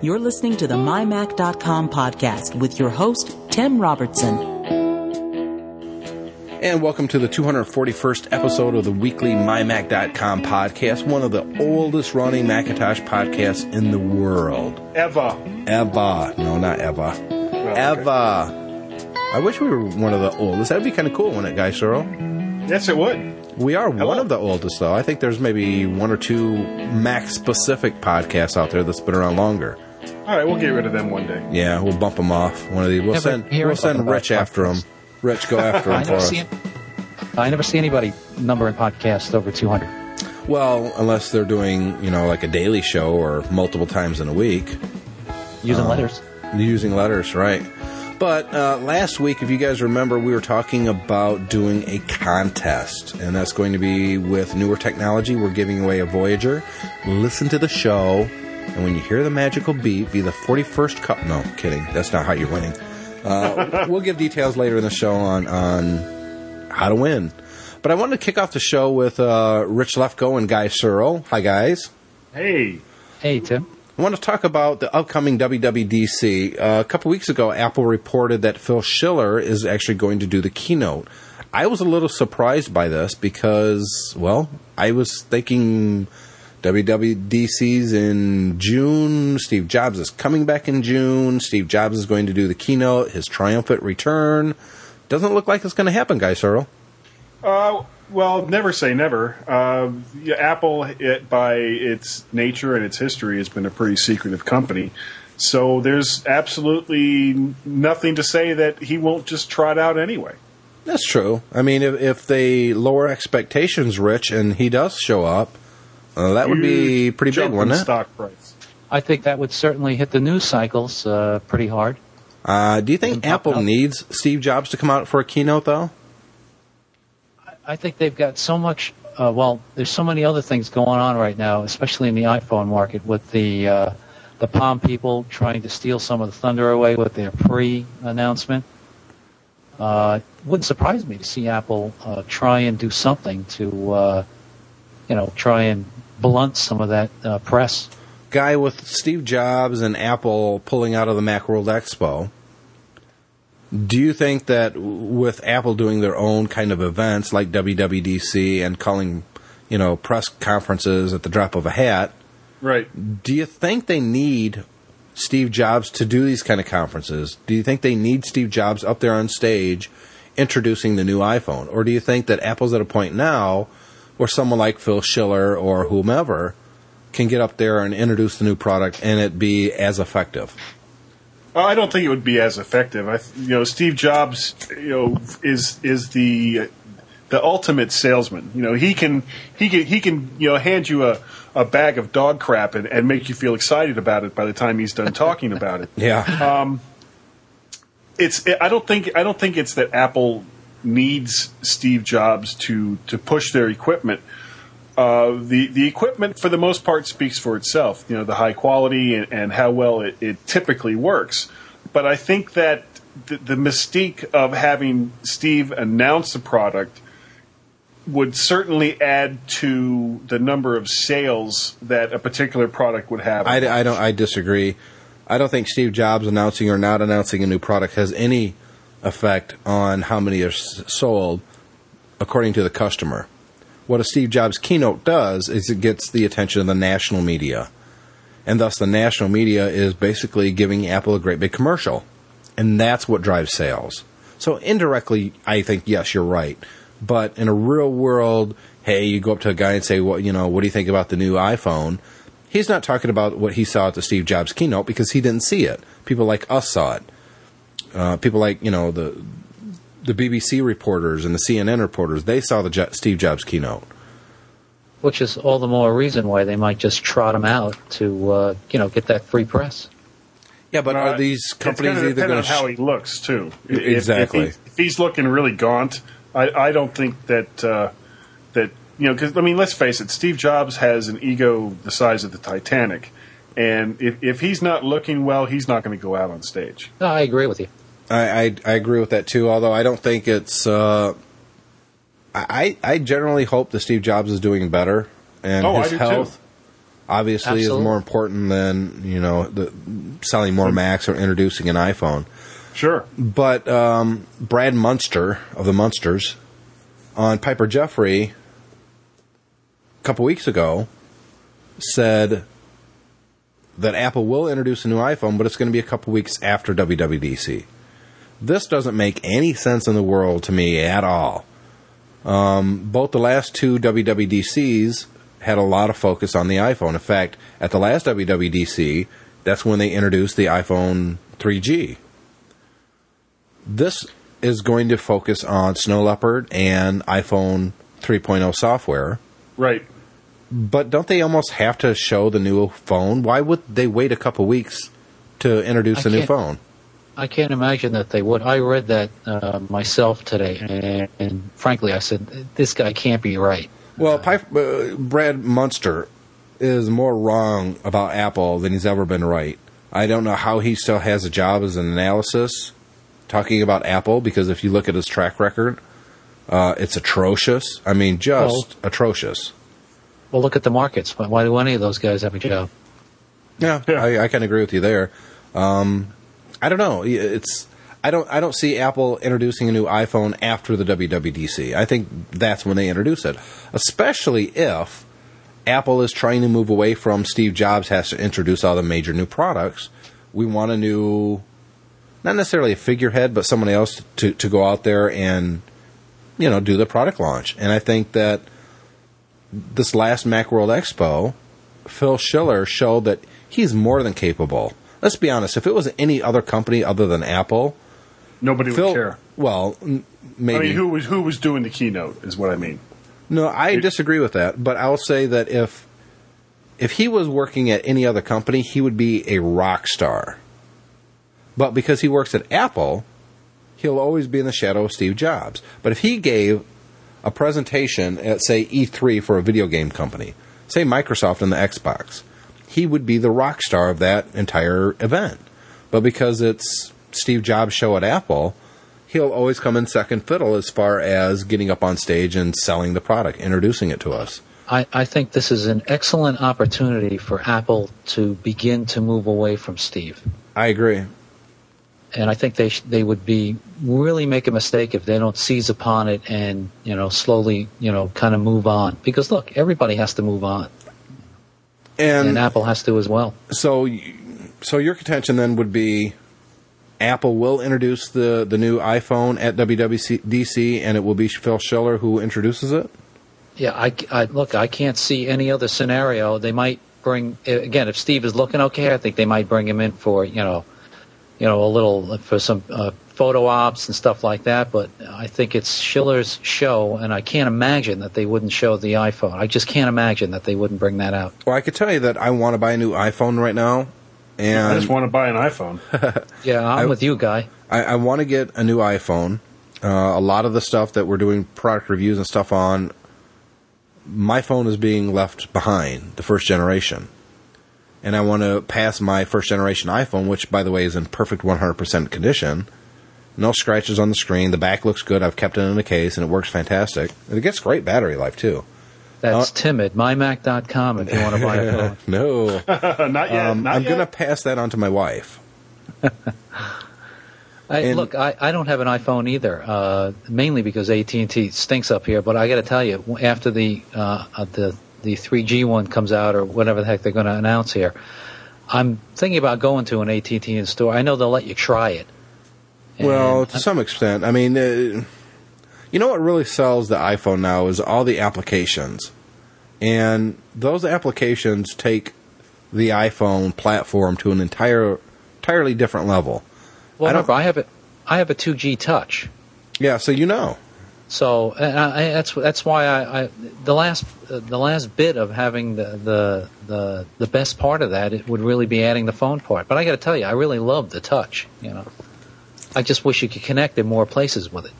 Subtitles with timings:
[0.00, 4.38] You're listening to the MyMac.com podcast with your host, Tim Robertson.
[6.62, 12.14] And welcome to the 241st episode of the weekly MyMac.com podcast, one of the oldest
[12.14, 14.80] running Macintosh podcasts in the world.
[14.94, 15.36] Ever.
[15.66, 16.34] Ever.
[16.38, 17.14] No, not Eva.
[17.30, 18.00] Oh, okay.
[18.00, 18.98] Eva.
[19.34, 20.68] I wish we were one of the oldest.
[20.68, 22.04] That'd be kind of cool, wouldn't it, Guy Serle?
[22.68, 23.34] Yes, it would.
[23.58, 24.06] We are Hello.
[24.06, 24.94] one of the oldest, though.
[24.94, 26.56] I think there's maybe one or two
[26.92, 29.76] Mac specific podcasts out there that's been around longer.
[30.26, 31.46] All right, we'll get rid of them one day.
[31.50, 32.70] Yeah, we'll bump them off.
[32.70, 33.00] One of these.
[33.02, 33.48] We'll Never send.
[33.50, 34.82] We'll send Rich after them.
[35.22, 36.28] Rich, go after I him for us.
[36.28, 36.42] see
[37.36, 39.88] I never see anybody numbering podcasts over 200.
[40.48, 44.32] Well, unless they're doing, you know, like a daily show or multiple times in a
[44.32, 44.76] week,
[45.62, 46.20] Using Uh, letters.
[46.56, 47.62] using letters, right?
[48.18, 53.14] But uh, last week, if you guys remember, we were talking about doing a contest,
[53.14, 55.36] and that's going to be with newer technology.
[55.36, 56.62] We're giving away a Voyager.
[57.06, 58.28] Listen to the show,
[58.74, 61.24] and when you hear the magical beat, be the 41st cup.
[61.26, 61.84] No, kidding.
[61.92, 62.72] That's not how you're winning.
[63.24, 67.32] Uh, we'll give details later in the show on on how to win.
[67.82, 71.24] But I wanted to kick off the show with uh, Rich Lefko and Guy Serle.
[71.28, 71.90] Hi, guys.
[72.32, 72.80] Hey,
[73.20, 73.66] Hey, Tim.
[73.98, 76.56] I want to talk about the upcoming WWDC.
[76.56, 80.40] Uh, a couple weeks ago, Apple reported that Phil Schiller is actually going to do
[80.40, 81.08] the keynote.
[81.52, 86.06] I was a little surprised by this because, well, I was thinking
[86.62, 89.38] WWDC's in June.
[89.38, 91.40] Steve Jobs is coming back in June.
[91.40, 94.54] Steve Jobs is going to do the keynote, his triumphant return.
[95.08, 96.66] Doesn't look like it's going to happen, Guy Serle.
[97.42, 99.36] uh, well, never say never.
[99.46, 99.92] Uh,
[100.22, 104.90] yeah, Apple, it, by its nature and its history, has been a pretty secretive company.
[105.36, 110.34] So there's absolutely nothing to say that he won't just trot out anyway.
[110.84, 111.42] That's true.
[111.52, 115.56] I mean, if, if they lower expectations, Rich, and he does show up,
[116.18, 117.80] uh, that would be Huge pretty big, jump wouldn't it?
[117.80, 118.54] Stock price.
[118.90, 121.96] I think that would certainly hit the news cycles uh, pretty hard.
[122.44, 123.64] Uh, do you think Apple out.
[123.64, 125.90] needs Steve Jobs to come out for a keynote, though?
[127.66, 128.94] I think they've got so much.
[129.16, 132.68] Uh, well, there's so many other things going on right now, especially in the iPhone
[132.68, 133.90] market, with the uh,
[134.38, 138.64] the Palm people trying to steal some of the thunder away with their pre-announcement.
[139.78, 144.24] Uh, it wouldn't surprise me to see Apple uh, try and do something to, uh,
[145.08, 145.84] you know, try and
[146.20, 147.88] blunt some of that uh, press.
[148.30, 152.30] Guy with Steve Jobs and Apple pulling out of the Macworld Expo.
[153.86, 158.78] Do you think that with Apple doing their own kind of events like WWDC and
[158.78, 159.24] calling,
[159.68, 162.12] you know, press conferences at the drop of a hat,
[162.62, 163.22] Right.
[163.22, 164.64] do you think they need
[165.14, 167.36] Steve Jobs to do these kind of conferences?
[167.46, 169.90] Do you think they need Steve Jobs up there on stage
[170.36, 171.68] introducing the new iPhone?
[171.72, 173.68] Or do you think that Apple's at a point now
[174.18, 176.54] where someone like Phil Schiller or whomever
[177.12, 180.54] can get up there and introduce the new product and it be as effective?
[181.56, 183.08] Uh, I don't think it would be as effective.
[183.08, 186.68] I, you know, Steve Jobs, you know, is is the
[187.30, 188.50] the ultimate salesman.
[188.54, 189.22] You know, he can
[189.56, 191.18] he can he can you know hand you a,
[191.54, 194.52] a bag of dog crap and, and make you feel excited about it by the
[194.52, 195.88] time he's done talking about it.
[195.96, 196.76] Yeah.
[198.18, 200.44] It's I don't think I don't think it's that Apple
[200.82, 204.20] needs Steve Jobs to to push their equipment.
[204.96, 208.04] Uh, the the equipment for the most part speaks for itself.
[208.08, 211.50] You know the high quality and, and how well it, it typically works.
[211.92, 212.84] But I think that
[213.26, 217.00] the, the mystique of having Steve announce the product
[218.06, 223.46] would certainly add to the number of sales that a particular product would have.
[223.46, 223.98] I, I don't.
[223.98, 224.76] I disagree.
[225.26, 228.54] I don't think Steve Jobs announcing or not announcing a new product has any
[229.02, 231.40] effect on how many are sold,
[232.20, 233.28] according to the customer.
[233.86, 237.70] What a Steve Jobs keynote does is it gets the attention of the national media,
[238.46, 242.04] and thus the national media is basically giving Apple a great big commercial,
[242.56, 244.04] and that's what drives sales.
[244.38, 246.58] So indirectly, I think yes, you're right.
[247.00, 250.22] But in a real world, hey, you go up to a guy and say, "What
[250.22, 250.48] you know?
[250.48, 251.98] What do you think about the new iPhone?"
[252.48, 255.42] He's not talking about what he saw at the Steve Jobs keynote because he didn't
[255.42, 255.80] see it.
[256.06, 257.02] People like us saw it.
[257.98, 259.20] Uh, people like you know the
[260.04, 263.82] the BBC reporters and the CNN reporters they saw the Jo- Steve Jobs keynote.
[265.00, 268.54] which is all the more reason why they might just trot him out to uh,
[268.70, 269.88] you know get that free press.
[270.70, 273.50] Yeah, but Uh, are these companies it's either going on to how he looks too?
[273.68, 274.40] If- if Exactly.
[274.40, 276.00] he- If, he's looking really gaunt,
[276.34, 277.90] I, I don't think that uh,
[278.52, 281.90] that you know because I mean let's face it, Steve Jobs has an ego the
[281.90, 283.10] size of the Titanic,
[283.56, 286.92] and if, if he's not looking well, he's not going to go out on stage.
[287.00, 287.66] No, I agree with you.
[288.10, 289.48] I, I I agree with that too.
[289.50, 290.66] Although I don't think it's.
[290.66, 291.14] Uh,
[292.34, 295.08] I I generally hope that Steve Jobs is doing better
[295.42, 296.04] and Oh, I his do too.
[296.04, 296.40] health
[297.08, 297.78] obviously Absolutely.
[297.78, 299.72] is more important than you know the
[300.22, 302.26] selling more Macs or introducing an iPhone.
[302.74, 303.04] Sure.
[303.16, 306.36] But um, Brad Munster of the Munsters
[307.16, 310.86] on Piper Jaffray a couple weeks ago
[311.78, 312.44] said
[313.76, 316.40] that Apple will introduce a new iPhone, but it's going to be a couple weeks
[316.42, 317.64] after WWDC.
[318.40, 321.44] This doesn't make any sense in the world to me at all.
[322.24, 325.06] Um, both the last two WWDCs
[325.40, 326.94] had a lot of focus on the iPhone.
[326.94, 329.06] In fact, at the last WWDC,
[329.44, 331.96] that's when they introduced the iPhone 3G.
[333.66, 334.06] This
[334.42, 339.18] is going to focus on Snow Leopard and iPhone 3.0 software.
[339.56, 339.84] Right.
[340.50, 343.22] But don't they almost have to show the new phone?
[343.22, 344.90] Why would they wait a couple weeks
[345.40, 346.58] to introduce I a new phone?
[347.18, 348.42] I can't imagine that they would.
[348.42, 353.36] I read that uh, myself today, and, and frankly, I said this guy can't be
[353.36, 353.68] right.
[353.96, 356.08] Well, Pipe, uh, Brad Munster
[356.60, 359.58] is more wrong about Apple than he's ever been right.
[359.92, 362.70] I don't know how he still has a job as an analysis
[363.26, 365.80] talking about Apple because if you look at his track record,
[366.48, 367.80] uh, it's atrocious.
[367.84, 369.52] I mean, just atrocious.
[370.30, 371.18] Well, look at the markets.
[371.18, 372.70] Why, why do any of those guys have a job?
[373.58, 374.00] Yeah, Yeah.
[374.00, 375.10] I, I can agree with you there.
[375.52, 376.12] Um,
[376.60, 377.02] I don't know.
[377.02, 377.66] It's
[378.02, 381.74] I don't I don't see Apple introducing a new iPhone after the WWDC.
[381.74, 383.36] I think that's when they introduce it,
[383.72, 385.04] especially if
[385.66, 389.12] Apple is trying to move away from Steve Jobs has to introduce all the major
[389.12, 389.88] new products.
[390.32, 391.42] We want a new,
[392.24, 395.62] not necessarily a figurehead, but someone else to to go out there and
[396.38, 397.56] you know do the product launch.
[397.58, 398.42] And I think that
[399.52, 401.34] this last Macworld Expo,
[401.86, 404.72] Phil Schiller showed that he's more than capable.
[405.02, 405.56] Let's be honest.
[405.56, 407.76] If it was any other company other than Apple,
[408.40, 409.18] Nobody Phil, would care.
[409.36, 409.76] well,
[410.36, 412.78] maybe I mean, who was who was doing the keynote is what I mean.
[413.30, 414.62] No, I It- disagree with that.
[414.62, 415.86] But I'll say that if
[416.78, 420.38] if he was working at any other company, he would be a rock star.
[421.56, 423.04] But because he works at Apple,
[423.76, 425.60] he'll always be in the shadow of Steve Jobs.
[425.82, 426.62] But if he gave
[427.24, 430.34] a presentation at say E3 for a video game company,
[430.68, 432.22] say Microsoft and the Xbox,
[432.68, 435.40] he would be the rock star of that entire event.
[435.90, 438.54] But because it's Steve Jobs' show at Apple,
[439.06, 442.92] he'll always come in second fiddle as far as getting up on stage and selling
[442.94, 444.42] the product, introducing it to us.
[444.70, 449.56] I, I think this is an excellent opportunity for Apple to begin to move away
[449.56, 450.22] from Steve.
[450.54, 451.04] I agree.
[452.14, 455.36] and I think they sh- they would be really make a mistake if they don't
[455.36, 459.56] seize upon it and you know slowly you know kind of move on because look
[459.56, 460.68] everybody has to move on
[461.98, 463.34] And, and Apple has to as well.
[463.50, 463.88] so,
[464.60, 466.14] so your contention then would be
[467.00, 471.98] Apple will introduce the, the new iPhone at WWDC, and it will be Phil Schiller
[471.98, 472.90] who introduces it.
[473.56, 476.38] Yeah, I, I look I can't see any other scenario.
[476.38, 478.94] They might bring again if Steve is looking okay.
[478.94, 480.64] I think they might bring him in for you know
[481.38, 484.70] you know a little for some uh, photo ops and stuff like that.
[484.70, 488.92] But I think it's Schiller's show, and I can't imagine that they wouldn't show the
[488.92, 489.32] iPhone.
[489.32, 491.34] I just can't imagine that they wouldn't bring that out.
[491.44, 493.88] Well, I could tell you that I want to buy a new iPhone right now,
[494.38, 495.80] and I just want to buy an iPhone.
[496.44, 497.48] Yeah, I'm I- with you, guy.
[497.68, 499.40] I, I want to get a new iPhone.
[499.82, 502.92] Uh, a lot of the stuff that we're doing product reviews and stuff on,
[504.06, 507.08] my phone is being left behind, the first generation.
[508.02, 511.06] And I want to pass my first generation iPhone, which, by the way, is in
[511.06, 512.68] perfect 100% condition.
[513.38, 514.50] No scratches on the screen.
[514.50, 515.22] The back looks good.
[515.22, 517.12] I've kept it in a case, and it works fantastic.
[517.28, 518.64] And it gets great battery life, too.
[519.20, 519.92] That's Uh, timid.
[519.94, 521.96] MyMac.com if you want to buy a phone.
[522.08, 522.46] No.
[523.08, 523.46] not yet.
[523.46, 525.38] Um, not I'm going to pass that on to my wife.
[527.70, 531.28] I, And- look, I, I don't have an iPhone either, uh, mainly because AT and
[531.30, 532.22] T stinks up here.
[532.22, 536.34] But I got to tell you, after the uh, the the 3G one comes out
[536.34, 537.94] or whatever the heck they're going to announce here,
[538.68, 540.94] I'm thinking about going to an AT and T store.
[540.94, 542.06] I know they'll let you try it.
[543.06, 544.24] Well, to some extent.
[544.24, 545.04] I mean, uh,
[545.90, 549.10] you know what really sells the iPhone now is all the applications.
[549.80, 552.12] And those applications take
[552.72, 554.98] the iPhone platform to an entire
[555.40, 556.42] entirely different level.
[556.98, 557.64] well, I don't- remember, I have a
[558.06, 559.28] I have a 2G touch.
[559.78, 560.56] Yeah, so you know.
[561.08, 563.28] So I- that's that's why I, I
[563.64, 567.90] the last uh, the last bit of having the, the the the best part of
[567.92, 569.68] that it would really be adding the phone part.
[569.68, 571.46] But I got to tell you, I really love the touch.
[571.62, 571.86] You know,
[572.74, 574.72] I just wish you could connect in more places with it.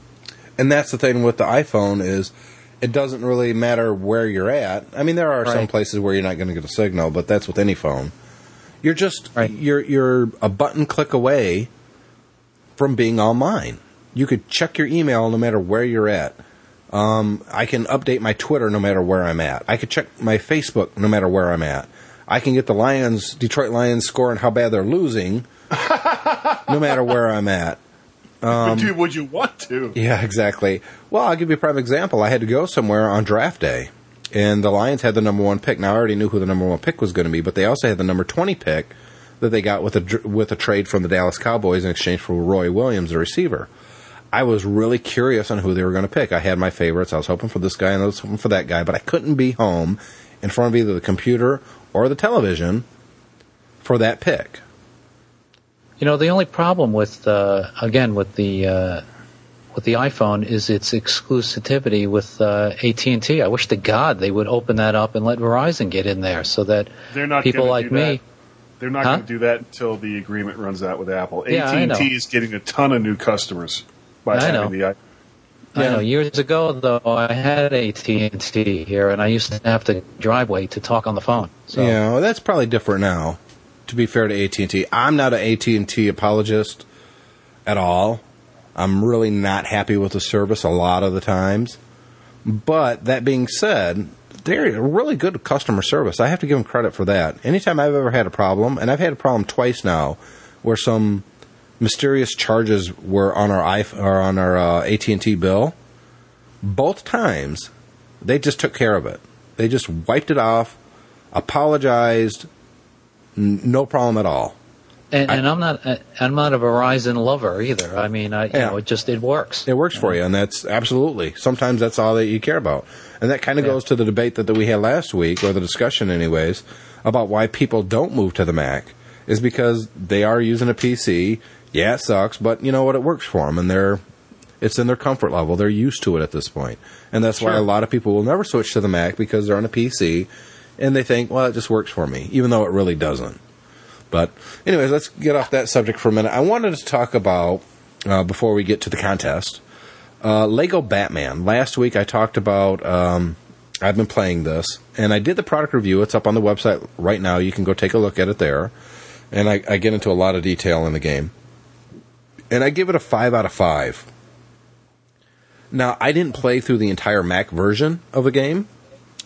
[0.57, 2.31] And that's the thing with the iPhone is
[2.81, 4.85] it doesn't really matter where you're at.
[4.95, 7.27] I mean, there are some places where you're not going to get a signal, but
[7.27, 8.11] that's with any phone.
[8.81, 9.49] You're just Right.
[9.49, 11.67] you're you're a button click away
[12.75, 13.79] from being online.
[14.13, 16.35] You could check your email no matter where you're at.
[16.91, 19.63] Um, I can update my Twitter no matter where I'm at.
[19.67, 21.87] I could check my Facebook no matter where I'm at.
[22.27, 27.03] I can get the Lions, Detroit Lions score and how bad they're losing, no matter
[27.03, 27.77] where I'm at.
[28.41, 29.91] Dude, would you want to?
[29.95, 30.81] Yeah, exactly.
[31.09, 32.23] Well, I'll give you a prime example.
[32.23, 33.89] I had to go somewhere on draft day,
[34.33, 35.79] and the Lions had the number one pick.
[35.79, 37.65] Now I already knew who the number one pick was going to be, but they
[37.65, 38.87] also had the number twenty pick
[39.41, 42.33] that they got with a with a trade from the Dallas Cowboys in exchange for
[42.41, 43.67] Roy Williams, the receiver.
[44.31, 46.31] I was really curious on who they were going to pick.
[46.31, 47.13] I had my favorites.
[47.13, 48.99] I was hoping for this guy and I was hoping for that guy, but I
[48.99, 49.99] couldn't be home
[50.43, 51.61] in front of either the computer
[51.93, 52.83] or the television
[53.81, 54.59] for that pick.
[55.99, 59.01] You know, the only problem with uh, again with the uh,
[59.75, 63.41] with the iPhone is its exclusivity with uh, AT and T.
[63.41, 66.43] I wish to God they would open that up and let Verizon get in there,
[66.43, 67.99] so that They're not people like me.
[68.17, 68.19] that.
[68.79, 69.11] They're not Huh?
[69.17, 71.43] going to do that until the agreement runs out with Apple.
[71.47, 71.95] Yeah, I know.
[71.95, 73.83] AT&T is getting a ton of new customers
[74.23, 74.69] by I having know.
[74.69, 74.95] the i-
[75.75, 75.99] I know.
[75.99, 80.01] Years ago, though, I had AT and T here, and I used to have to
[80.17, 81.49] driveway to talk on the phone.
[81.67, 83.37] So Yeah, well, that's probably different now.
[83.89, 86.85] To be fair to AT and T, I'm not an AT and T apologist
[87.65, 88.21] at all.
[88.75, 91.79] I'm really not happy with the service a lot of the times.
[92.45, 94.07] But that being said,
[94.43, 96.19] they're really good customer service.
[96.19, 97.43] I have to give them credit for that.
[97.43, 100.17] Anytime I've ever had a problem, and I've had a problem twice now,
[100.61, 101.23] where some
[101.79, 105.73] mysterious charges were on our iPhone or on our uh, AT and T bill,
[106.61, 107.71] both times
[108.21, 109.19] they just took care of it.
[109.55, 110.77] They just wiped it off,
[111.33, 112.45] apologized,
[113.39, 114.53] n- no problem at all.
[115.11, 117.97] and, and I'm not uh, I'm not a Verizon lover either.
[117.97, 118.69] I mean, I you Yeah.
[118.69, 119.67] know, it just it works.
[119.67, 121.33] It works for you, and that's absolutely.
[121.35, 122.85] Sometimes that's all that you care about,
[123.21, 123.71] and that kind of Yeah.
[123.71, 126.61] goes to the debate that, that we had last week, or the discussion, anyways,
[127.03, 128.93] about why people don't move to the Mac
[129.25, 131.39] is because they are using a PC.
[131.71, 132.95] Yeah, it sucks, but you know what?
[132.95, 133.99] It works for them, and they're
[134.61, 135.55] it's in their comfort level.
[135.55, 136.77] They're used to it at this point,
[137.13, 139.55] and that's why a lot of people will never switch to the Mac because they're
[139.55, 140.27] on a PC,
[140.79, 143.39] and they think, well, it just works for me, even though it really doesn't.
[144.11, 144.31] But
[144.65, 146.31] anyways, let's get off that subject for a minute.
[146.31, 147.61] I wanted to talk about
[148.05, 149.61] uh, before we get to the contest.
[150.23, 151.45] Uh, Lego Batman.
[151.45, 152.85] Last week I talked about.
[152.85, 153.35] Um,
[153.81, 156.01] I've been playing this, and I did the product review.
[156.01, 157.37] It's up on the website right now.
[157.37, 158.71] You can go take a look at it there,
[159.31, 161.31] and I, I get into a lot of detail in the game.
[162.51, 164.05] And I give it a five out of five.
[165.71, 168.67] Now I didn't play through the entire Mac version of the game,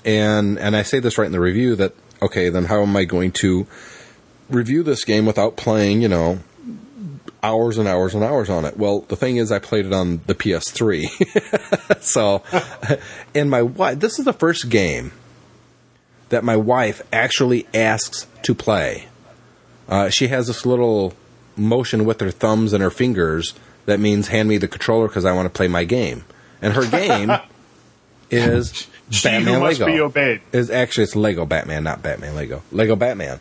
[0.06, 3.06] and and I say this right in the review that okay, then how am I
[3.06, 3.68] going to
[4.50, 6.40] review this game without playing, you know,
[7.42, 8.78] hours and hours and hours on it.
[8.78, 12.02] Well, the thing is, I played it on the PS3.
[12.02, 12.44] so,
[13.36, 15.12] and my wife, this is the first game
[16.30, 19.08] that my wife actually asks to play.
[19.88, 21.14] Uh, she has this little
[21.56, 23.54] motion with her thumbs and her fingers
[23.86, 26.24] that means hand me the controller because I want to play my game.
[26.62, 27.32] And her game
[28.32, 30.42] is She Batman must Lego be obeyed.
[30.52, 32.62] is actually it's Lego Batman, not Batman Lego.
[32.72, 33.40] Lego Batman.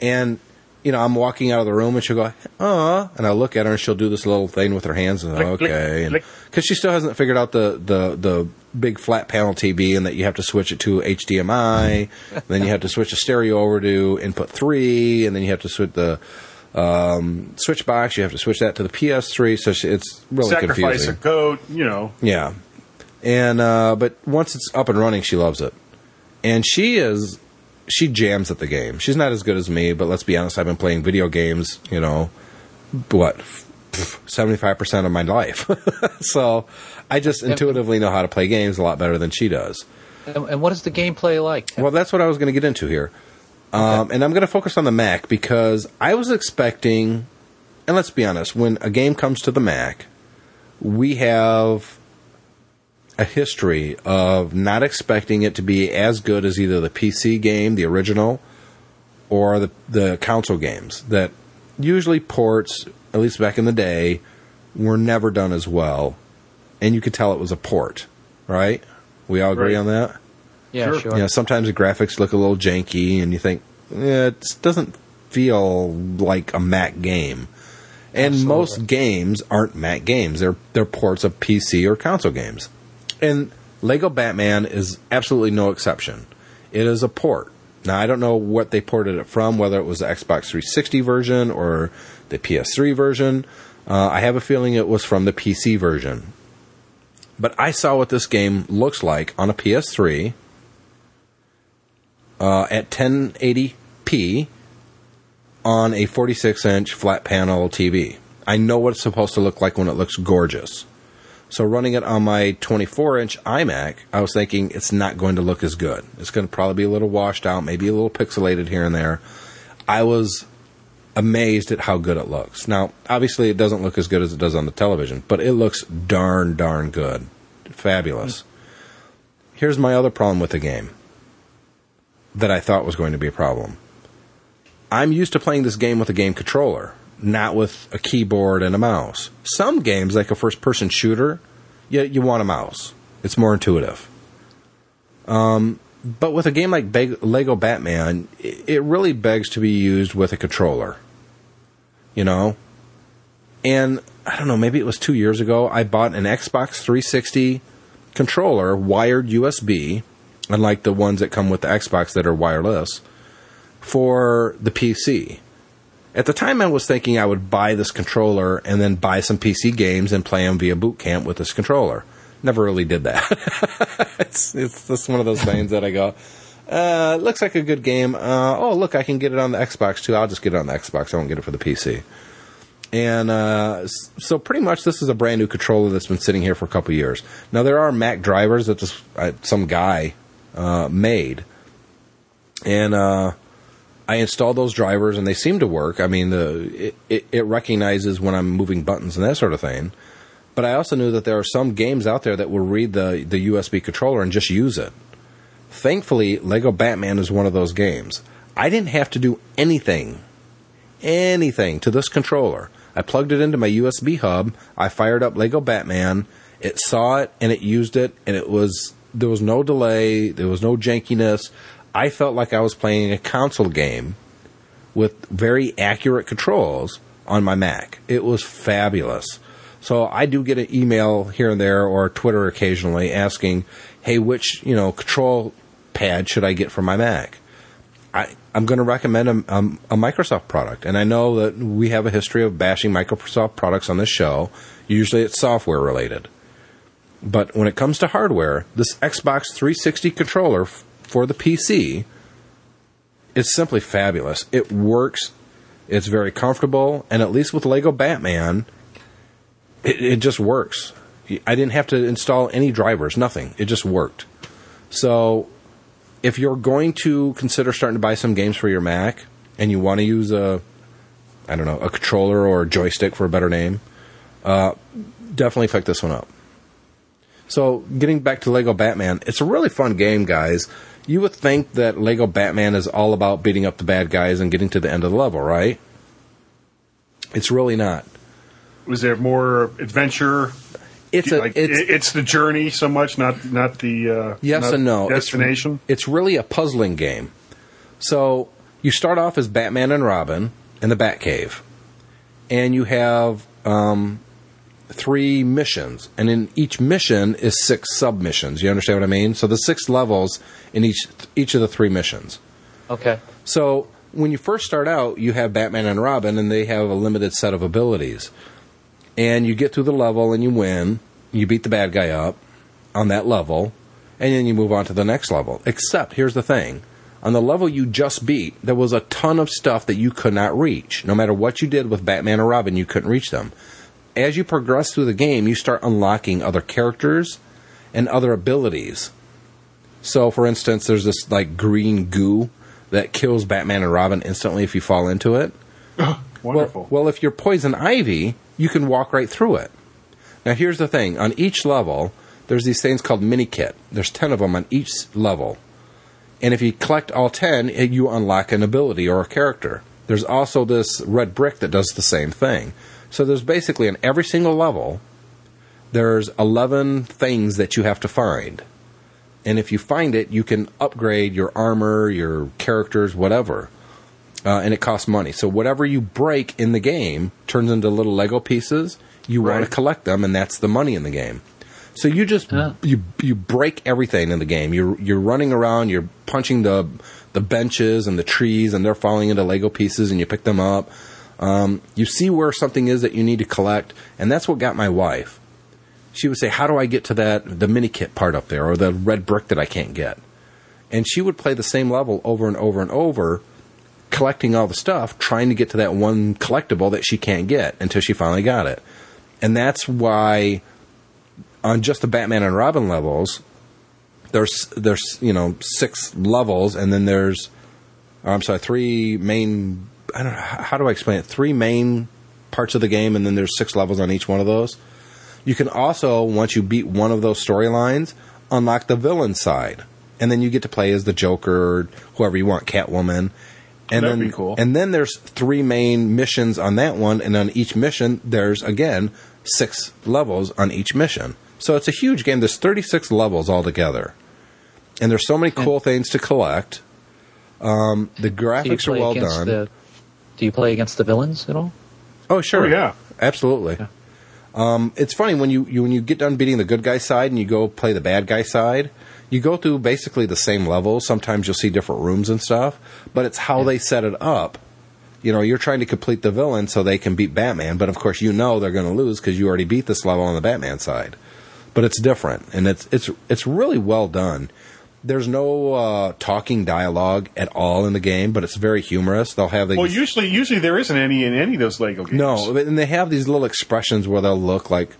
[0.00, 0.38] And
[0.82, 3.56] you know, I'm walking out of the room and she'll go, "Oh," and I look
[3.56, 6.66] at her and she'll do this little thing with her hands and click, okay, because
[6.66, 10.24] she still hasn't figured out the the the big flat panel TV and that you
[10.24, 12.10] have to switch it to HDMI,
[12.48, 15.62] then you have to switch the stereo over to input three, and then you have
[15.62, 16.20] to switch the
[16.74, 18.18] um, switch box.
[18.18, 20.98] You have to switch that to the PS3, so it's really Sacrifice confusing.
[20.98, 22.12] Sacrifice a goat, you know.
[22.20, 22.52] Yeah.
[23.24, 25.74] And uh but once it's up and running, she loves it.
[26.44, 27.40] And she is
[27.88, 28.98] she jams at the game.
[28.98, 31.80] She's not as good as me, but let's be honest, I've been playing video games,
[31.90, 32.30] you know,
[33.10, 33.38] what
[33.92, 35.70] 75% of my life.
[36.20, 36.66] so
[37.10, 39.84] I just intuitively know how to play games a lot better than she does.
[40.26, 41.72] And, and what is the gameplay like?
[41.76, 43.10] Well, that's what I was going to get into here.
[43.72, 47.26] Um, and I'm going to focus on the Mac because I was expecting,
[47.86, 50.06] and let's be honest, when a game comes to the Mac,
[50.80, 51.98] we have
[53.18, 57.74] a history of not expecting it to be as good as either the PC game,
[57.76, 58.40] the original,
[59.30, 61.30] or the, the console games that
[61.78, 64.20] usually ports, at least back in the day,
[64.74, 66.16] were never done as well.
[66.80, 68.06] And you could tell it was a port,
[68.48, 68.82] right?
[69.28, 69.80] We all agree Right.
[69.80, 70.16] on that?
[70.72, 71.00] yeah, sure.
[71.00, 71.12] sure.
[71.12, 73.62] You know, sometimes the graphics look a little janky, and you think
[73.94, 74.96] eh, it doesn't
[75.30, 77.46] feel like a Mac game.
[78.12, 78.46] And Absolutely.
[78.56, 82.68] most games aren't Mac games; they're they're ports of PC or console games.
[83.20, 83.50] And
[83.82, 86.26] Lego Batman is absolutely no exception.
[86.72, 87.52] It is a port.
[87.84, 91.00] Now I don't know what they ported it from, whether it was the Xbox 360
[91.02, 91.90] version or
[92.30, 93.44] the PS3 version.
[93.86, 96.32] Uh, I have a feeling it was from the PC version.
[97.38, 100.32] But I saw what this game looks like on a PS3
[102.40, 104.46] uh, at 1080p
[105.64, 108.18] on a 46 inch flat panel TV.
[108.46, 110.84] I know what it's supposed to look like when it looks gorgeous.
[111.54, 115.42] So running it on my 24 inch iMac, I was thinking it's not going to
[115.42, 116.04] look as good.
[116.18, 118.92] It's going to probably be a little washed out, maybe a little pixelated here and
[118.92, 119.20] there.
[119.86, 120.46] I was
[121.14, 122.66] amazed at how good it looks.
[122.66, 125.52] Now, obviously, it doesn't look as good as it does on the television, but it
[125.52, 127.24] looks darn, darn good.
[127.66, 128.42] Fabulous.
[129.54, 130.90] Here's my other problem with the game
[132.34, 133.76] that I thought was going to be a problem.
[134.90, 138.74] I'm used to playing this game with a game controller, not with a keyboard and
[138.74, 139.30] a mouse.
[139.44, 141.40] Some games, like a first person shooter,
[141.88, 142.94] you, you want a mouse.
[143.22, 144.08] It's more intuitive.
[145.26, 149.70] Um, but with a game like Beg- Lego Batman, it, it really begs to be
[149.70, 150.96] used with a controller.
[152.14, 152.56] You know?
[153.64, 157.62] And I don't know, maybe it was two years ago, I bought an Xbox 360
[158.14, 160.02] controller, wired USB,
[160.48, 163.00] unlike the ones that come with the Xbox that are wireless,
[163.80, 165.40] for the PC.
[166.14, 169.36] At the time, I was thinking I would buy this controller and then buy some
[169.36, 172.04] PC games and play them via boot camp with this controller.
[172.42, 173.24] Never really did that.
[174.18, 176.14] it's it's just one of those things that I go,
[176.68, 178.14] uh, looks like a good game.
[178.14, 180.14] Uh, oh, look, I can get it on the Xbox too.
[180.14, 181.12] I'll just get it on the Xbox.
[181.12, 182.02] I won't get it for the PC.
[182.92, 186.54] And uh, so, pretty much, this is a brand new controller that's been sitting here
[186.54, 187.22] for a couple years.
[187.50, 190.14] Now, there are Mac drivers that this, uh, some guy
[190.54, 191.44] uh, made,
[192.64, 193.32] and uh,
[194.06, 195.98] I installed those drivers, and they seem to work.
[195.98, 199.60] I mean, the it, it, it recognizes when I'm moving buttons and that sort of
[199.60, 199.92] thing.
[200.54, 203.24] But I also knew that there are some games out there that will read the
[203.28, 204.92] the USB controller and just use it.
[205.70, 208.22] Thankfully, Lego Batman is one of those games.
[208.56, 210.20] I didn't have to do anything,
[211.02, 212.70] anything to this controller.
[212.94, 214.54] I plugged it into my USB hub.
[214.76, 216.26] I fired up Lego Batman.
[216.60, 220.30] It saw it and it used it, and it was there was no delay.
[220.30, 221.50] There was no jankiness.
[221.94, 224.16] I felt like I was playing a console game
[224.94, 228.00] with very accurate controls on my Mac.
[228.08, 229.38] It was fabulous.
[229.80, 233.64] So I do get an email here and there or Twitter occasionally asking,
[234.02, 235.52] "Hey, which you know control
[235.92, 237.38] pad should I get for my Mac?"
[238.12, 239.58] I, I'm going to recommend a,
[239.90, 243.90] a Microsoft product, and I know that we have a history of bashing Microsoft products
[243.90, 244.50] on this show.
[244.86, 246.28] Usually, it's software related,
[247.22, 250.66] but when it comes to hardware, this Xbox 360 controller
[251.14, 252.04] for the PC
[253.36, 254.46] is simply fabulous.
[254.50, 255.30] It works.
[255.86, 258.66] It's very comfortable, and at least with Lego Batman,
[259.84, 260.92] it, it just works.
[261.46, 263.54] I didn't have to install any drivers, nothing.
[263.58, 264.26] It just worked.
[264.90, 265.46] So,
[266.24, 269.24] if you're going to consider starting to buy some games for your Mac
[269.56, 270.60] and you want to use a,
[271.46, 273.80] I don't know, a controller or a joystick for a better name,
[274.44, 274.74] uh,
[275.32, 276.26] definitely pick this one up.
[277.46, 280.66] So, getting back to Lego Batman, it's a really fun game, guys.
[281.06, 284.50] You would think that Lego Batman is all about beating up the bad guys and
[284.50, 285.78] getting to the end of the level, right?
[287.34, 288.06] It's really not.
[288.86, 290.52] Was there more adventure?
[291.12, 294.74] It's a like, it's it's the journey so much, not not the uh, Yes not
[294.74, 295.04] and no.
[295.06, 295.80] It's- destination.
[295.88, 297.30] It's, really a puzzling game.
[297.98, 298.48] So
[298.82, 301.60] you start off as Batman and Robin in the Batcave,
[302.50, 304.20] and you have um,
[304.88, 308.62] three missions, and in each mission is six submissions.
[308.62, 309.34] You understand what I mean?
[309.34, 310.40] So the six levels
[310.72, 312.38] in each each of the three missions.
[312.90, 313.18] Okay.
[313.44, 316.94] So when you first start out, you have Batman and Robin, and they have a
[316.94, 318.30] limited set of abilities.
[319.16, 321.00] And you get through the level and you win.
[321.32, 322.36] You beat the bad guy up
[322.94, 323.72] on that level,
[324.20, 325.60] and then you move on to the next level.
[325.66, 326.82] Except, here's the thing
[327.24, 330.34] on the level you just beat, there was a ton of stuff that you could
[330.34, 331.06] not reach.
[331.06, 333.50] No matter what you did with Batman or Robin, you couldn't reach them.
[334.16, 337.38] As you progress through the game, you start unlocking other characters
[337.92, 339.10] and other abilities.
[340.02, 342.50] So, for instance, there's this like green goo
[342.90, 345.52] that kills Batman and Robin instantly if you fall into it.
[345.98, 346.82] Ah, wonderful.
[346.90, 349.70] Well, well, if you're poison ivy, you can walk right through it.
[350.44, 352.12] Now, here's the thing: on each level,
[352.46, 353.74] there's these things called mini kit.
[353.90, 355.56] There's ten of them on each level,
[356.42, 359.82] and if you collect all ten, you unlock an ability or a character.
[360.06, 362.74] There's also this red brick that does the same thing.
[363.14, 365.00] So there's basically in every single level,
[365.92, 368.60] there's 11 things that you have to find.
[369.44, 373.68] And if you find it, you can upgrade your armor, your characters, whatever.
[374.44, 375.30] Uh, and it costs money.
[375.30, 378.98] So whatever you break in the game turns into little Lego pieces.
[379.28, 381.40] You want to collect them, and that's the money in the game.
[381.94, 382.72] So you just Huh.
[382.82, 384.74] you you break everything in the game.
[384.74, 385.88] You're you're running around.
[385.88, 386.88] You're punching the
[387.32, 390.58] the benches and the trees, and they're falling into Lego pieces, and you pick them
[390.58, 390.90] up.
[391.38, 394.76] Um, you see where something is that you need to collect, and that's what got
[394.76, 395.40] my wife.
[396.12, 398.66] She would say, "How do I get to that the mini kit part up there,
[398.66, 400.18] or the red brick that I can't get?"
[400.92, 403.40] And she would play the same level over and over and over,
[404.10, 407.74] collecting all the stuff, trying to get to that one collectible that she can't get
[407.80, 408.80] until she finally got it.
[409.42, 410.62] And that's why
[411.64, 413.40] on just the Batman and Robin levels,
[414.30, 417.50] there's there's you know six levels, and then there's
[418.24, 419.88] I'm sorry, three main.
[420.14, 421.24] I don't know how do I explain it.
[421.24, 422.08] Three main
[422.50, 424.76] parts of the game, and then there's six levels on each one of those.
[425.44, 428.14] You can also, once you beat one of those storylines,
[428.50, 429.82] unlock the villain side,
[430.20, 433.30] and then you get to play as the Joker or whoever you want, Catwoman.
[433.90, 434.54] And That'd then, be cool.
[434.56, 439.10] and then there's three main missions on that one, and on each mission there's again
[439.44, 441.36] six levels on each mission.
[441.58, 442.40] So it's a huge game.
[442.40, 444.14] There's 36 levels altogether,
[445.02, 446.80] and there's so many cool things to collect.
[447.60, 449.46] Um, the Do you graphics are well done.
[449.46, 449.68] the-
[450.36, 451.72] do you play against the villains at all?
[452.30, 452.92] Oh sure, Oh, yeah.
[453.20, 453.78] absolutely.
[454.54, 457.30] Um, it's funny when you, you when you get done beating the good guy side
[457.32, 458.90] and you go play the bad guy side.
[459.30, 461.06] You go through basically the same levels.
[461.06, 462.78] Sometimes you'll see different rooms and stuff,
[463.12, 464.58] but it's how they set it up.
[465.22, 467.96] You know, you're trying to complete the villain so they can beat Batman, but of
[467.96, 470.40] course you know they're going to lose because you already beat this level on the
[470.40, 471.16] Batman side.
[471.72, 474.50] But it's different, and it's it's it's really well done.
[475.06, 479.34] There's no uh, talking dialogue at all in the game, but it's very humorous.
[479.34, 482.16] They'll have these Well, usually, usually there isn't any in any of those Lego games.
[482.18, 484.96] no, and they have these little expressions where they'll look like,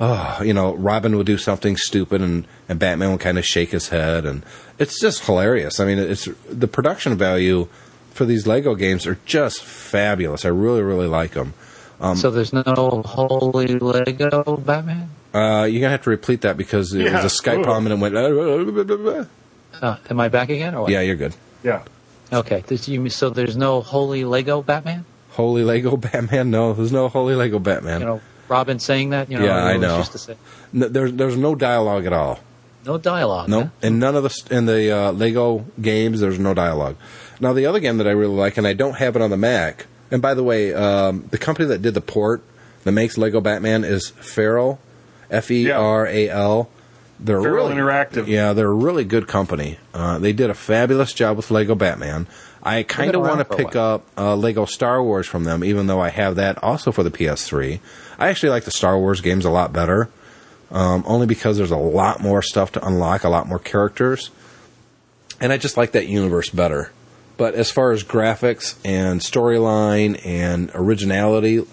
[0.00, 3.72] oh, you know, Robin will do something stupid, and and Batman will kind of shake
[3.72, 4.42] his head, and
[4.78, 5.78] it's just hilarious.
[5.80, 7.68] I mean, it's the production value
[8.12, 10.46] for these Lego games are just fabulous.
[10.46, 11.52] I really, really like them.
[12.00, 12.62] Um, so there's no
[13.04, 15.10] holy Lego Batman.
[15.34, 17.22] Uh, you're gonna have to repeat that because it Yeah.
[17.22, 17.64] was a Skype Ugh.
[17.64, 18.16] problem and it went.
[18.16, 19.24] "Uh, blah, blah, blah, blah."
[19.82, 20.90] Uh, am I back again or what?
[20.90, 21.34] Yeah, you're good.
[21.62, 21.82] Yeah.
[22.32, 22.62] Okay.
[22.66, 25.04] Does you, so there's no holy Lego Batman.
[25.30, 26.50] Holy Lego Batman?
[26.50, 28.00] No, there's no Holy Lego Batman.
[28.00, 29.30] You know, Robin saying that.
[29.30, 29.98] You know, Yeah, I know.
[29.98, 30.36] Used to say,
[30.72, 32.38] No, there's there's no dialogue at all.
[32.86, 33.48] no dialogue.
[33.48, 33.68] No, huh?
[33.82, 36.96] in none of the in the uh, Lego games, there's no dialogue.
[37.40, 39.36] Now, the other game that I really like, and I don't have it on the
[39.36, 39.86] Mac.
[40.12, 42.42] And by the way, um, the company that did the port
[42.84, 44.78] that makes Lego Batman is Feral,
[45.30, 46.68] F E R A L.
[47.20, 48.26] They're Feral really Interactive.
[48.26, 49.78] Yeah, they're a really good company.
[49.94, 52.26] Uh, they did a fabulous job with Lego Batman.
[52.62, 56.00] I kind of want to pick up uh, Lego Star Wars from them, even though
[56.00, 57.80] I have that also for the PS3.
[58.18, 60.08] I actually like the Star Wars games a lot better
[60.72, 64.30] um, only because there's a lot more stuff to unlock, a lot more characters,
[65.40, 66.90] and I just like that universe better.
[67.36, 71.64] But as far as graphics and storyline and originality,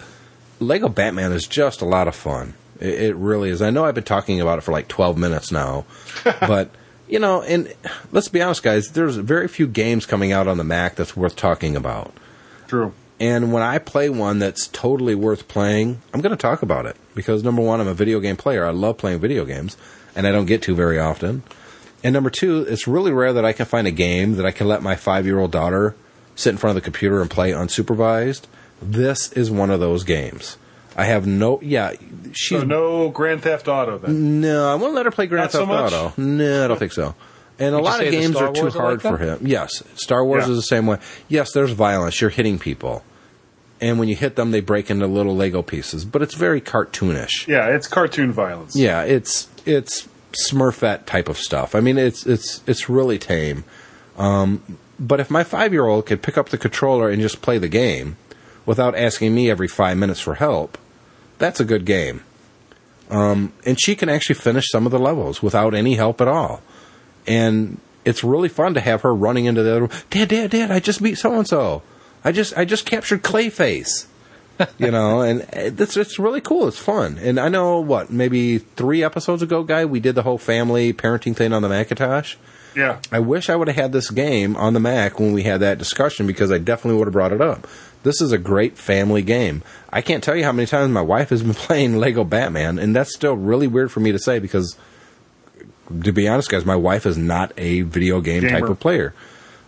[0.59, 2.53] Lego Batman is just a lot of fun.
[2.79, 3.61] It, it really is.
[3.61, 5.85] I know I've been talking about it for like 12 minutes now,
[6.41, 6.71] but
[7.07, 7.73] you know, and
[8.11, 8.91] let's be honest, guys.
[8.91, 12.13] There's very few games coming out on the Mac that's worth talking about.
[12.67, 12.93] True.
[13.19, 16.95] And when I play one that's totally worth playing, I'm going to talk about it
[17.15, 18.65] because number one, I'm a video game player.
[18.65, 19.75] I love playing video games,
[20.15, 21.43] and I don't get to very often.
[22.03, 24.67] And number two, it's really rare that I can find a game that I can
[24.67, 25.95] let my five year old daughter
[26.35, 28.43] sit in front of the computer and play unsupervised.
[28.81, 30.55] This is one of those games.
[30.99, 31.93] I have no, yeah,
[32.33, 34.41] she's So no Grand Theft Auto then.
[34.41, 35.93] no, I won't let her play Grand Not Theft much?
[35.93, 36.13] Auto.
[36.21, 37.15] No, I don't think so.
[37.57, 39.39] And a Would you lot of games are too Wars are hard like for him.
[39.45, 40.51] Yes, Star Wars Yeah.
[40.51, 40.97] is the same way.
[41.27, 42.21] Yes, there's violence.
[42.21, 43.03] You're hitting people,
[43.81, 46.05] and when you hit them, they break into little Lego pieces.
[46.05, 47.47] But it's very cartoonish.
[47.47, 48.75] Yeah, it's cartoon violence.
[48.75, 50.07] Yeah, it's it's
[50.47, 51.75] Smurfette type of stuff.
[51.75, 53.63] I mean, it's it's it's really tame.
[54.17, 54.61] Um,
[54.99, 57.67] but if my five year old could pick up the controller and just play the
[57.69, 58.15] game
[58.65, 60.77] without asking me every five minutes for help,
[61.39, 62.23] that's a good game.
[63.09, 66.61] Um, and she can actually finish some of the levels without any help at all.
[67.25, 69.91] And it's really fun to have her running into the other room.
[70.11, 71.81] Dad, Dad, Dad, I just beat so and so.
[72.23, 74.05] I just I just captured Clayface
[74.77, 76.67] you know, and it's it's really cool.
[76.67, 80.37] It's fun, and I know what maybe three episodes ago, guy, we did the whole
[80.37, 82.35] family parenting thing on the Macintosh.
[82.75, 82.99] Yeah.
[83.11, 85.77] I wish I would have had this game on the Mac when we had that
[85.77, 87.67] discussion because I definitely would have brought it up.
[88.03, 89.61] This is a great family game.
[89.89, 92.95] I can't tell you how many times my wife has been playing Lego Batman, and
[92.95, 94.77] that's still really weird for me to say because,
[96.03, 99.13] to be honest, guys, my wife is not a video game type of player.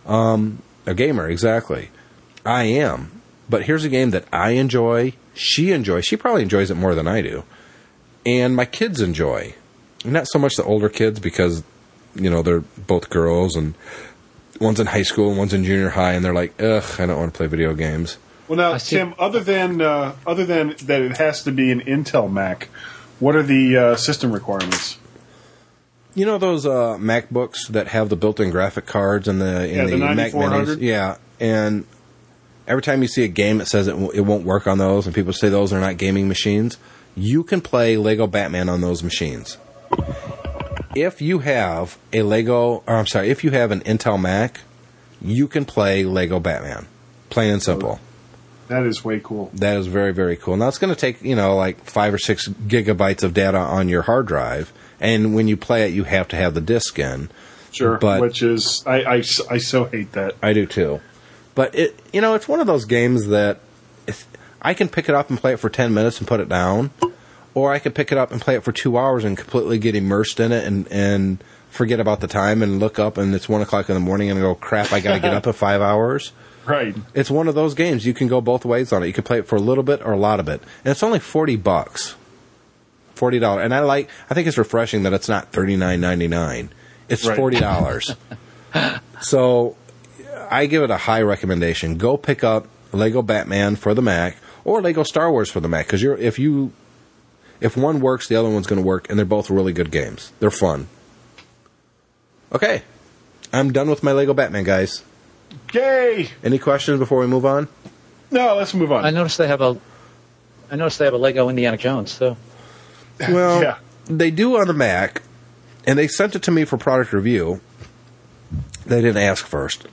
[0.06, 1.90] Um, a gamer, exactly.
[2.44, 3.20] I am.
[3.48, 5.14] But here's a game that I enjoy.
[5.34, 6.04] She enjoys.
[6.04, 7.44] She probably enjoys it more than I do.
[8.24, 9.54] And my kids enjoy.
[10.04, 11.62] Not so much the older kids because,
[12.14, 13.74] you know, they're both girls and
[14.62, 17.18] one's in high school and one's in junior high and they're like, ugh, I don't
[17.18, 18.16] want to play video games.
[18.48, 22.30] Well, now Tim, other than uh, other than that, it has to be an Intel
[22.30, 22.68] Mac.
[23.20, 24.98] What are the uh, system requirements?
[26.14, 29.84] You know those uh, MacBooks that have the built-in graphic cards and the in Yeah,
[29.86, 30.78] the Mac 9400?
[30.78, 30.82] Minis?
[30.82, 31.86] Yeah, and
[32.68, 35.06] every time you see a game that says it, w- it won't work on those,
[35.06, 36.76] and people say those are not gaming machines,
[37.16, 39.56] you can play Lego Batman on those machines.
[40.94, 44.60] If you have a Lego, or I'm sorry, if you have an Intel Mac,
[45.20, 46.86] you can play Lego Batman,
[47.30, 47.98] plain and simple.
[48.68, 49.50] That is way cool.
[49.54, 50.56] That is very, very cool.
[50.56, 53.88] Now it's going to take, you know, like five or six gigabytes of data on
[53.88, 54.72] your hard drive.
[55.00, 57.30] And when you play it, you have to have the disk in.
[57.72, 57.98] Sure.
[57.98, 60.36] But- which is, I, I, I so hate that.
[60.42, 61.00] I do too.
[61.54, 63.60] But it, you know, it's one of those games that
[64.06, 64.26] if
[64.62, 66.90] I can pick it up and play it for 10 minutes and put it down,
[67.54, 69.94] or I could pick it up and play it for two hours and completely get
[69.94, 73.62] immersed in it and, and forget about the time and look up and it's one
[73.62, 76.32] o'clock in the morning and go, crap, I got to get up in five hours.
[76.64, 76.94] Right.
[77.12, 78.06] It's one of those games.
[78.06, 79.08] You can go both ways on it.
[79.08, 80.62] You can play it for a little bit or a lot of it.
[80.84, 82.14] And it's only 40 bucks.
[83.16, 83.64] $40.
[83.64, 86.68] And I like, I think it's refreshing that it's not $39.99.
[87.08, 87.36] It's Right.
[87.36, 88.16] $40.
[89.20, 89.76] so
[90.50, 91.96] I give it a high recommendation.
[91.98, 95.86] Go pick up Lego Batman for the Mac or Lego Star Wars for the Mac
[95.86, 96.72] because you're if you
[97.62, 100.32] if one works, the other one's going to work, and they're both really good games.
[100.40, 100.88] They're fun.
[102.52, 102.82] Okay,
[103.52, 105.02] I'm done with my Lego Batman, guys.
[105.72, 106.28] Yay!
[106.44, 107.68] Any questions before we move on?
[108.30, 109.04] No, let's move on.
[109.04, 109.78] I noticed they have a.
[110.70, 112.36] I noticed they have a Lego Indiana Jones too.
[113.20, 113.78] Well, Yeah.
[114.06, 115.22] they do on the Mac,
[115.86, 117.60] and they sent it to me for product review.
[118.86, 119.86] They didn't ask first,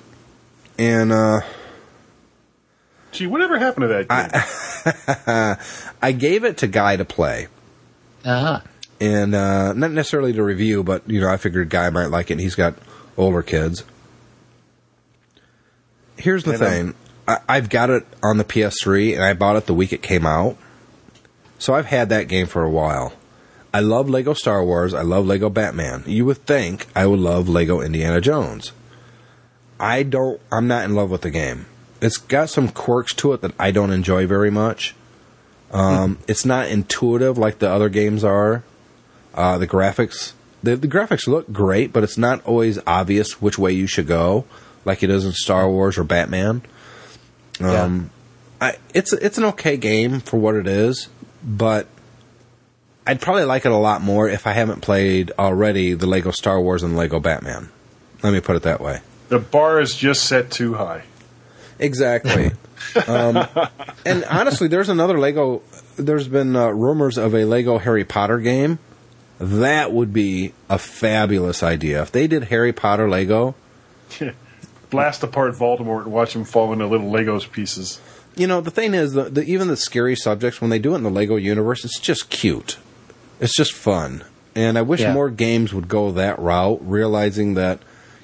[0.77, 1.41] and uh,
[3.11, 5.93] Gee, whatever happened to that game?
[6.01, 7.47] I gave it to Guy to play.
[8.25, 8.63] Ah,
[8.99, 12.33] and uh, not necessarily to review, but you know, I figured Guy might like it.
[12.33, 12.75] and He's got
[13.17, 13.83] older kids.
[16.17, 16.93] Here's the And, um, thing:
[17.27, 20.25] I, I've got it on the PS3, and I bought it the week it came
[20.25, 20.57] out,
[21.57, 23.13] so I've had that game for a while.
[23.73, 24.93] I love Lego Star Wars.
[24.93, 26.03] I love Lego Batman.
[26.07, 28.71] You would think I would love Lego Indiana Jones.
[29.79, 30.41] I don't.
[30.51, 31.67] I'm not in love with the game.
[32.01, 34.95] It's got some quirks to it that I don't enjoy very much.
[35.71, 38.63] Um, it's not intuitive like the other games are.
[39.33, 43.71] Uh, the graphics, the, the graphics look great, but it's not always obvious which way
[43.71, 44.45] you should go,
[44.85, 46.61] like it is in Star Wars or Batman.
[47.61, 48.09] Um,
[48.59, 51.09] I, it's it's an okay game for what it is,
[51.43, 51.87] but
[53.05, 56.59] I'd probably like it a lot more if I haven't played already the Lego Star
[56.59, 57.69] Wars and Lego Batman.
[58.23, 59.01] Let me put it that way.
[59.29, 61.03] the bar is just set too high.
[61.77, 62.51] Exactly.
[63.07, 63.47] um,
[64.05, 65.61] and honestly, there's another Lego.
[65.97, 68.79] There's been uh, rumors of a Lego Harry Potter game.
[69.39, 73.55] That would be a fabulous idea if they did Harry Potter Lego.
[74.89, 78.01] Blast apart Voldemort and watch him fall into little Legos pieces.
[78.35, 80.97] You know, the thing is, the, the, even the scary subjects when they do it
[80.97, 82.77] in the Lego universe, it's just cute.
[83.39, 84.23] It's just fun,
[84.55, 85.13] and I wish Yeah.
[85.13, 87.79] more games would go that route, realizing that,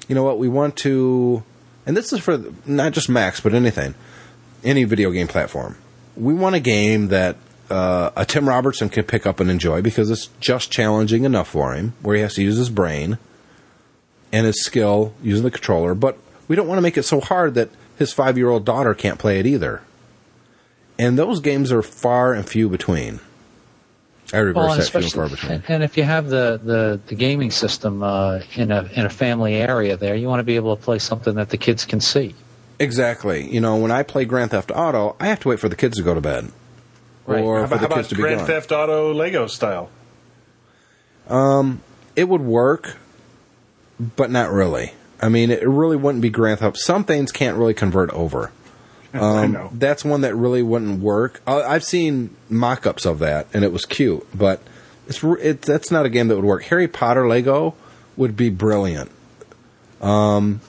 [0.08, 1.42] you know what, we want to,
[1.86, 3.94] and this is for not just Max, but anything,
[4.64, 5.76] any video game platform.
[6.16, 7.36] We want a game that
[7.70, 11.74] uh, a Tim Robertson can pick up and enjoy because it's just challenging enough for
[11.74, 13.18] him, where he has to use his brain
[14.32, 17.54] and his skill using the controller, but we don't want to make it so hard
[17.54, 19.82] that his five year old daughter can't play it either.
[20.98, 23.20] And those games are far and few between.
[24.32, 25.52] I reverse well, that few and far between.
[25.52, 29.10] and, and if you have the, the, the gaming system uh, in a in a
[29.10, 32.00] family area, there, you want to be able to play something that the kids can
[32.00, 32.34] see.
[32.78, 33.48] Exactly.
[33.52, 35.96] You know, when I play Grand Theft Auto, I have to wait for the kids
[35.96, 36.50] to go to bed.
[37.26, 37.42] Right.
[37.42, 38.46] Or How for about, the how kids about to be Grand gone.
[38.46, 39.88] Theft Auto Lego style?
[41.28, 41.80] Um,
[42.14, 42.96] It would work,
[44.16, 44.92] but not really.
[45.20, 46.76] I mean, it really wouldn't be Grand Theft.
[46.78, 48.52] Some things can't really convert over.
[49.14, 49.70] I Um, know.
[49.72, 51.40] That's one that really wouldn't work.
[51.46, 54.60] I- I've seen mock-ups of that, and it was cute, but
[55.08, 56.64] it's it, that's not a game that would work.
[56.64, 57.74] Harry Potter Lego
[58.16, 59.10] would be brilliant.
[60.02, 60.60] Um,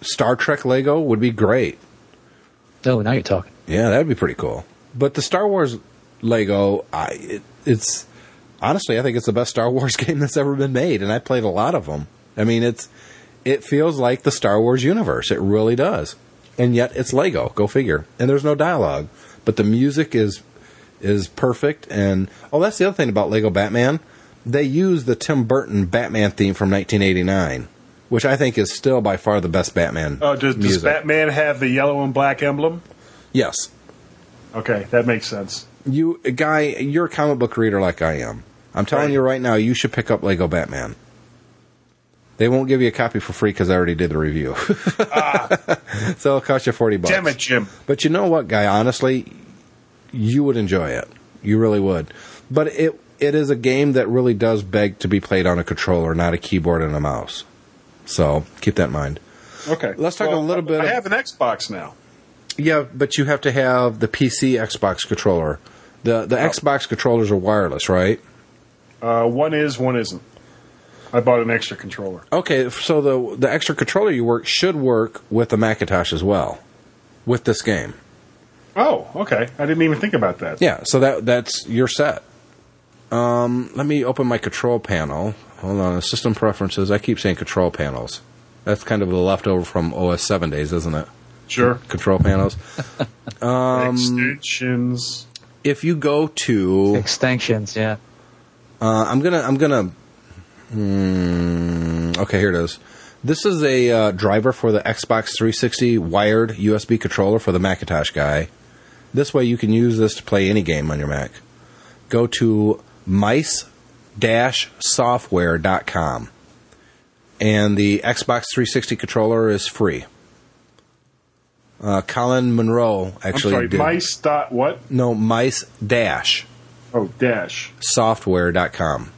[0.00, 1.78] Star Trek Lego would be great.
[2.86, 3.52] Oh, now you're talking.
[3.66, 4.64] Yeah, that'd be pretty cool.
[4.94, 5.76] But the Star Wars
[6.22, 8.06] Lego, I it, it's
[8.62, 11.18] honestly, I think it's the best Star Wars game that's ever been made, and I
[11.18, 12.08] played a lot of them.
[12.36, 12.88] I mean, it's
[13.44, 15.30] it feels like the Star Wars universe.
[15.30, 16.16] It really does,
[16.58, 17.52] and yet it's Lego.
[17.54, 18.06] Go figure.
[18.18, 19.08] And there's no dialogue,
[19.44, 20.42] but the music is
[21.00, 21.86] is perfect.
[21.90, 24.00] And oh, that's the other thing about Lego Batman.
[24.44, 27.68] They use the Tim Burton Batman theme from 1989,
[28.10, 30.82] which I think is still by far the best Batman Oh, does, does.
[30.82, 32.82] Batman have the yellow and black emblem?
[33.32, 33.70] yes.
[34.54, 35.66] Okay, that makes sense.
[35.86, 38.42] You, guy, you're a comic book reader like I am.
[38.74, 39.12] I'm telling Right.
[39.12, 40.94] you right now, you should pick up Lego Batman.
[42.36, 44.54] They won't give you a copy for free because I already did the review.
[44.98, 45.48] ah.
[46.18, 47.14] so it'll cost you forty bucks.
[47.14, 47.68] Damn it, Jim.
[47.86, 48.66] But you know what, guy?
[48.66, 49.30] Honestly,
[50.10, 51.06] you would enjoy it.
[51.42, 52.12] You really would.
[52.50, 55.64] But it it is a game that really does beg to be played on a
[55.64, 57.44] controller, not a keyboard and a mouse.
[58.10, 59.20] So keep that in mind.
[59.68, 59.94] Okay.
[59.96, 61.94] Let's talk a little bit I have an Xbox now.
[62.56, 65.58] Yeah, but you have to have the PC Xbox controller.
[66.02, 68.20] The the Xbox controllers are wireless, right?
[69.00, 70.22] Uh, one is, one isn't.
[71.12, 72.22] I bought an extra controller.
[72.32, 76.60] Okay, so the the extra controller you work should work with the Macintosh as well,
[77.26, 77.94] with this game.
[78.76, 79.48] Oh, okay.
[79.58, 80.60] I didn't even think about that.
[80.60, 82.22] Yeah, so that that's your set.
[83.10, 85.34] Um, let me open my control panel.
[85.60, 86.90] Hold on, system preferences.
[86.90, 88.22] I keep saying control panels.
[88.64, 91.06] That's kind of the leftover from OS 7 days, isn't it?
[91.48, 91.74] Sure.
[91.88, 92.56] Control panels.
[93.42, 95.26] um, Extensions.
[95.64, 97.96] If you go to extensions, yeah.
[98.80, 99.40] Uh, I'm gonna.
[99.40, 99.90] I'm gonna.
[100.70, 102.78] Hmm, okay, here it is.
[103.22, 108.10] This is a uh, driver for the Xbox 360 wired USB controller for the Macintosh
[108.10, 108.48] guy.
[109.12, 111.32] This way, you can use this to play any game on your Mac.
[112.08, 112.82] Go to
[114.20, 116.28] mice-software.com,
[117.40, 120.04] and the Xbox 360 controller is free.
[121.82, 123.54] Uh, Colin Munro actually.
[123.54, 123.68] I'm sorry.
[123.68, 124.90] did Mice dot what?
[124.90, 126.46] no mice dash
[126.92, 127.72] Oh, dash.
[127.80, 129.12] software.com.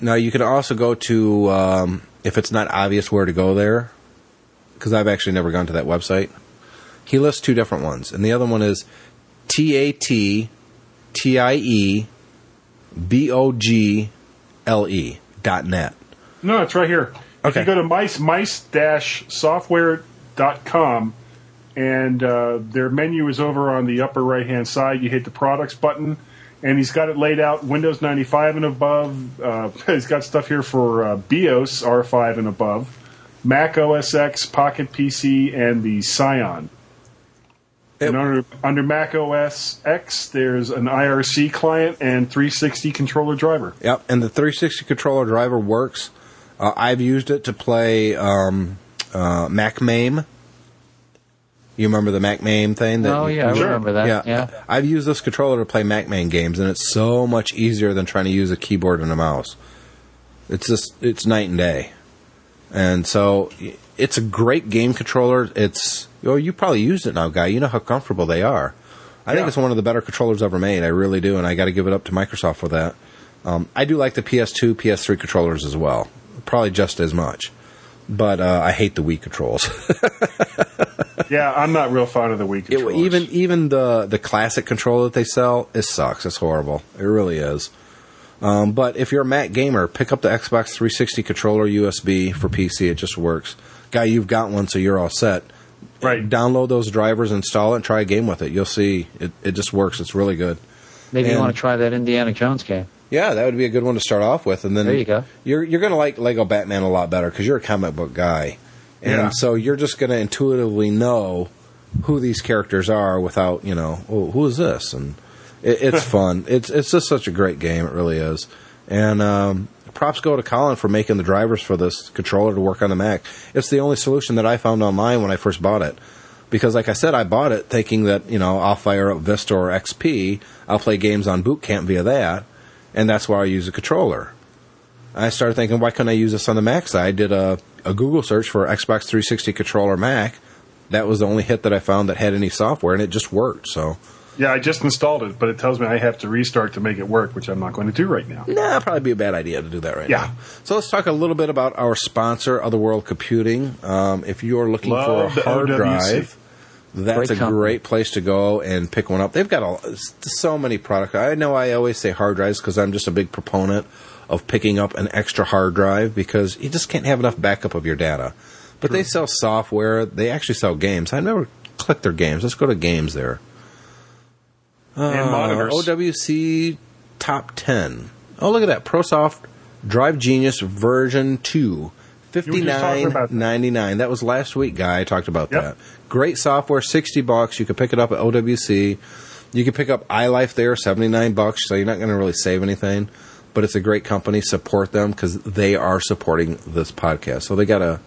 [0.00, 3.90] Now you can also go to um, if it's not obvious where to go there,
[4.74, 6.30] because I've actually never gone to that website.
[7.04, 8.84] He lists two different ones, and the other one is
[9.54, 10.48] T A T
[11.12, 12.06] T I E
[13.08, 14.10] B O G
[14.66, 15.94] L E dot net.
[16.42, 17.12] No, it's right here.
[17.44, 17.60] If Okay.
[17.60, 21.14] you go to mice mice dash software.com
[21.74, 25.30] and uh, their menu is over on the upper right hand side, you hit the
[25.30, 26.16] products button
[26.62, 29.40] and he's got it laid out Windows 95 and above.
[29.40, 32.96] Uh, he's got stuff here for uh, BeOS R5 and above,
[33.42, 36.68] Mac OS X, Pocket PC, and the Psion.
[38.02, 43.74] It- and under, under Mac OS X, there's an IRC client and 360 controller driver.
[43.82, 46.10] Yep, and the 360 controller driver works.
[46.60, 48.78] Uh, I've used it to play um,
[49.14, 50.24] uh, Mac MAME.
[51.76, 53.02] You remember the Mac MAME thing?
[53.02, 53.64] That Oh, yeah, I Sure.
[53.64, 54.06] remember that.
[54.06, 54.22] yeah.
[54.26, 54.50] Yeah.
[54.68, 58.04] I've used this controller to play Mac MAME games, and it's so much easier than
[58.04, 59.56] trying to use a keyboard and a mouse.
[60.50, 61.92] It's just it's night and day,
[62.72, 63.50] and so
[63.96, 65.48] it's a great game controller.
[65.56, 67.46] It's well, you probably used it now, guy.
[67.46, 68.74] You know how comfortable they are.
[69.26, 70.82] I think it's one of the better controllers ever made.
[70.82, 72.94] I really do, and I got to give it up to Microsoft for that.
[73.44, 76.08] Um, I do like the PS2, PS3 controllers as well,
[76.44, 77.52] probably just as much.
[78.08, 79.68] But uh, I hate the Wii controls.
[81.30, 85.04] Yeah, I'm not real fond of the Wii It- even even the the classic controller
[85.04, 86.26] that they sell, it sucks.
[86.26, 86.82] It's horrible.
[86.98, 87.70] It really is.
[88.42, 92.48] Um, but if you're a Mac gamer, pick up the Xbox 360 controller USB for
[92.50, 92.90] PC.
[92.90, 93.56] It just works.
[93.92, 95.44] Guy, you've got one, so you're all set.
[96.00, 96.28] Right.
[96.28, 98.52] Download those drivers, install it, and try a game with it.
[98.52, 100.00] You'll see it, it just works.
[100.00, 100.58] It's really good.
[101.12, 102.86] Maybe you want to try that Indiana Jones game.
[103.10, 105.04] Yeah, that would be a good one to start off with, and then There you
[105.04, 105.24] go.
[105.44, 108.56] You're you're gonna like Lego Batman a lot better because you're a comic book guy,
[109.02, 109.30] and Yeah.
[109.32, 111.48] so you're just gonna intuitively know
[112.04, 115.14] who these characters are without you know oh, who is this, and
[115.62, 116.46] it, it's fun.
[116.48, 117.84] It's it's just such a great game.
[117.84, 118.46] It really is,
[118.88, 122.82] and um, props go to Colin for making the drivers for this controller to work
[122.82, 123.22] on the Mac.
[123.54, 125.98] It's the only solution that I found online when I first bought it.
[126.50, 129.54] Because, like I said, I bought it thinking that you know I'll fire up Vista
[129.54, 132.44] or XP, I'll play games on Boot Camp via that,
[132.94, 134.34] and that's why I use a controller.
[135.14, 137.06] I started thinking, why couldn't I use this on the Mac side?
[137.06, 140.36] I did a, a Google search for Xbox 360 controller Mac.
[140.90, 143.32] That was the only hit that I found that had any software, and it just
[143.32, 143.68] worked.
[143.68, 143.96] So,
[144.38, 146.98] Yeah, I just installed it, but it tells me I have to restart to make
[146.98, 148.44] it work, which I'm not going to do right now.
[148.48, 150.22] nah, probably be a bad idea to do that right Yeah.
[150.22, 150.32] now.
[150.64, 153.74] So let's talk a little bit about our sponsor, Otherworld Computing.
[153.82, 155.76] Um, if you're looking Love for a hard OWC.
[155.76, 156.36] drive,
[156.94, 157.58] that's Great a company.
[157.58, 159.32] great place to go and pick one up.
[159.32, 161.14] They've got a, so many products.
[161.14, 163.86] I know I always say hard drives because I'm just a big proponent
[164.30, 167.84] of picking up an extra hard drive because you just can't have enough backup of
[167.84, 168.32] your data.
[168.80, 170.04] But they sell software.
[170.06, 171.12] They actually sell games.
[171.12, 172.42] I never clicked their games.
[172.42, 173.38] Let's go to games there.
[174.96, 175.72] And monitors.
[175.88, 176.76] Uh, OWC
[177.18, 178.10] top 10.
[178.40, 178.84] Oh, look at that.
[178.84, 179.38] ProSoft
[179.86, 181.90] Drive Genius version 2.
[182.32, 183.34] just talking about that.
[183.60, 183.98] 59.99.
[183.98, 185.00] That was last week, guy.
[185.00, 185.62] I talked about Yep.
[185.62, 185.76] that.
[186.08, 187.58] Great software, 60 bucks.
[187.60, 188.98] You can pick it up at OWC.
[189.52, 192.62] You can pick up iLife there, 79 bucks, so you're not going to really save
[192.62, 193.08] anything.
[193.54, 194.40] But it's a great company.
[194.40, 197.42] Support them because they are supporting this podcast.
[197.42, 198.00] So they got a,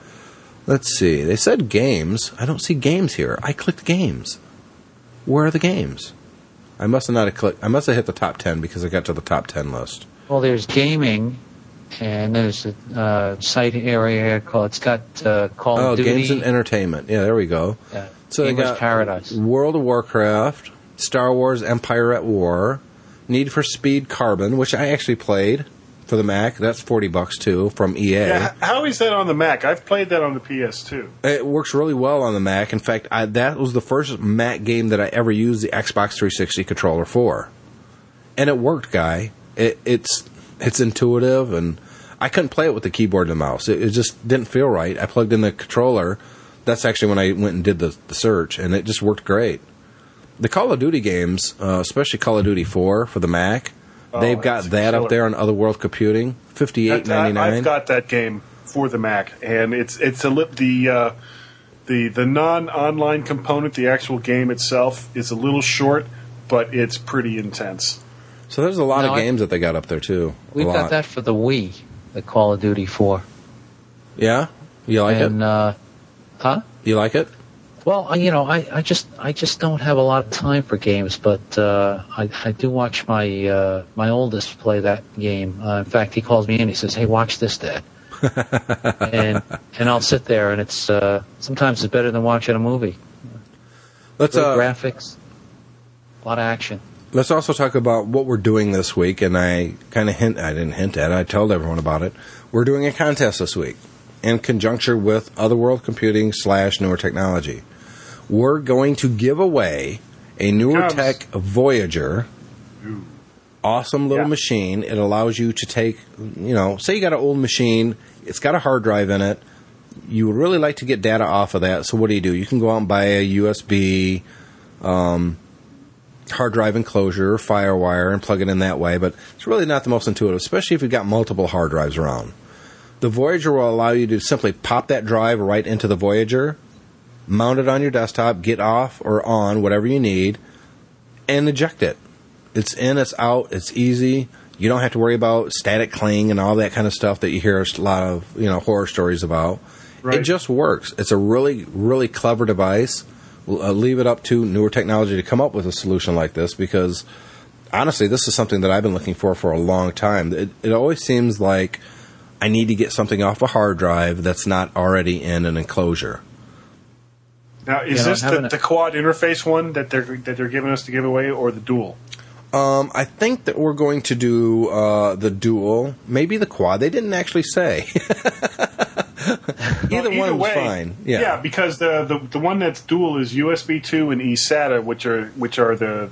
[0.65, 2.31] let's see, they said games.
[2.39, 3.37] I don't see games here.
[3.43, 4.39] I clicked games.
[5.25, 6.13] Where are the games?
[6.79, 7.63] I must have not have clicked.
[7.63, 10.05] I must have hit the top 10 because I got to the top 10 list.
[10.27, 11.37] Well, there's gaming,
[11.99, 14.67] and there's a uh, site area called.
[14.67, 16.09] It's got uh, Call Oh, of Duty.
[16.09, 17.09] games and entertainment.
[17.09, 17.77] Yeah, there we go.
[17.93, 19.31] yeah, So they got Paradise.
[19.31, 22.79] World of Warcraft, Star Wars Empire at War,
[23.27, 25.65] Need for Speed Carbon, which I actually played
[26.05, 26.57] for the Mac.
[26.57, 28.11] That's 40 bucks too from EA.
[28.11, 29.65] Yeah, how is that on the Mac?
[29.65, 31.09] I've played that on the PS2.
[31.23, 32.73] It works really well on the Mac.
[32.73, 36.13] In fact, I, that was the first Mac game that I ever used the Xbox
[36.13, 37.49] 360 controller for,
[38.37, 39.31] and it worked, guy.
[39.55, 40.29] It, it's
[40.59, 41.79] it's intuitive, and
[42.19, 43.67] I couldn't play it with the keyboard and the mouse.
[43.67, 44.97] It, it just didn't feel right.
[44.97, 46.19] I plugged in the controller.
[46.65, 49.61] That's actually when I went and did the, the search, and it just worked great.
[50.39, 53.71] The Call of Duty games, uh, especially Call of Duty 4 for the Mac,
[54.15, 55.03] Oh, they've got that killer.
[55.03, 57.33] up there on Otherworld Computing, fifty eight ninety nine.
[57.33, 57.57] That- I- ninety nine.
[57.59, 61.11] I've got that game for the Mac, and it's it's a lip the uh,
[61.87, 66.05] the the non online component, the actual game itself, is a little short,
[66.47, 68.01] but it's pretty intense.
[68.47, 70.33] So there's a lot No, of I- games that they got up there too.
[70.53, 71.73] We've got that for the Wii,
[72.13, 73.21] the Call of Duty 4.
[74.17, 74.47] Yeah,
[74.87, 75.45] you like and, it?
[75.45, 75.73] uh,
[76.39, 76.61] huh?
[76.83, 77.27] You like it?
[77.85, 80.75] Well, you know, I, I just I just don't have a lot of time for
[80.75, 85.61] games, but uh, I, I do watch my uh, my oldest play that game.
[85.61, 86.59] Uh, in fact, he calls me.
[86.59, 87.83] And he says, "Hey, watch this, Dad,"
[88.23, 89.43] and
[89.77, 92.97] and I'll sit there, and it's uh, sometimes it's better than watching a movie.
[94.17, 95.15] Let's Good uh, graphics,
[96.23, 96.79] a lot of action.
[97.11, 99.21] let's also talk about what we're doing this week.
[99.21, 101.13] And I kind of hint, I didn't hint at it.
[101.13, 102.13] I told everyone about it.
[102.51, 103.77] We're doing a contest this week
[104.23, 107.61] in conjunction with Otherworld Computing slash Newer Technology.
[108.29, 109.99] We're going to give away
[110.39, 110.93] a Newer Comes.
[110.93, 112.25] Tech Voyager.
[113.63, 114.29] Awesome little Yeah.
[114.29, 114.83] machine.
[114.83, 117.95] It allows you to take, you know, say you got an old machine,
[118.25, 119.41] it's got a hard drive in it.
[120.07, 121.85] You would really like to get data off of that.
[121.87, 122.33] So what do you do?
[122.33, 124.21] You can go out and buy a USB
[124.83, 125.37] um,
[126.29, 129.83] hard drive enclosure or FireWire and plug it in that way, but it's really not
[129.83, 132.33] the most intuitive, especially if you've got multiple hard drives around.
[132.99, 136.57] The Voyager will allow you to simply pop that drive right into the Voyager,
[137.27, 140.37] mount it on your desktop, get off or on, whatever you need,
[141.27, 141.97] and eject it.
[142.53, 144.27] It's in, it's out, it's easy.
[144.57, 147.31] You don't have to worry about static cling and all that kind of stuff that
[147.31, 149.59] you hear a lot of, you know, horror stories about.
[150.19, 150.93] It just works.
[150.97, 153.03] It's a really, really clever device.
[153.45, 156.33] We'll uh, leave it up to newer technology to come up with a solution like
[156.33, 157.05] this because
[157.73, 160.31] honestly, this is something that I've been looking for for a long time.
[160.31, 161.79] It, it always seems like
[162.41, 166.21] I need to get something off a hard drive that's not already in an enclosure.
[167.67, 170.47] Now, is You know, this the, a- the quad interface one that they're that they're
[170.49, 171.97] giving us to give away, or the dual?
[172.53, 176.79] Um, I think that we're going to do uh, the dual, maybe the quad.
[176.79, 177.85] They didn't actually say.
[179.91, 180.95] either, Well, one's way, fine.
[181.03, 181.37] Yeah.
[181.41, 185.59] because the, the the one that's dual is USB two and eSATA, which are which
[185.59, 186.09] are the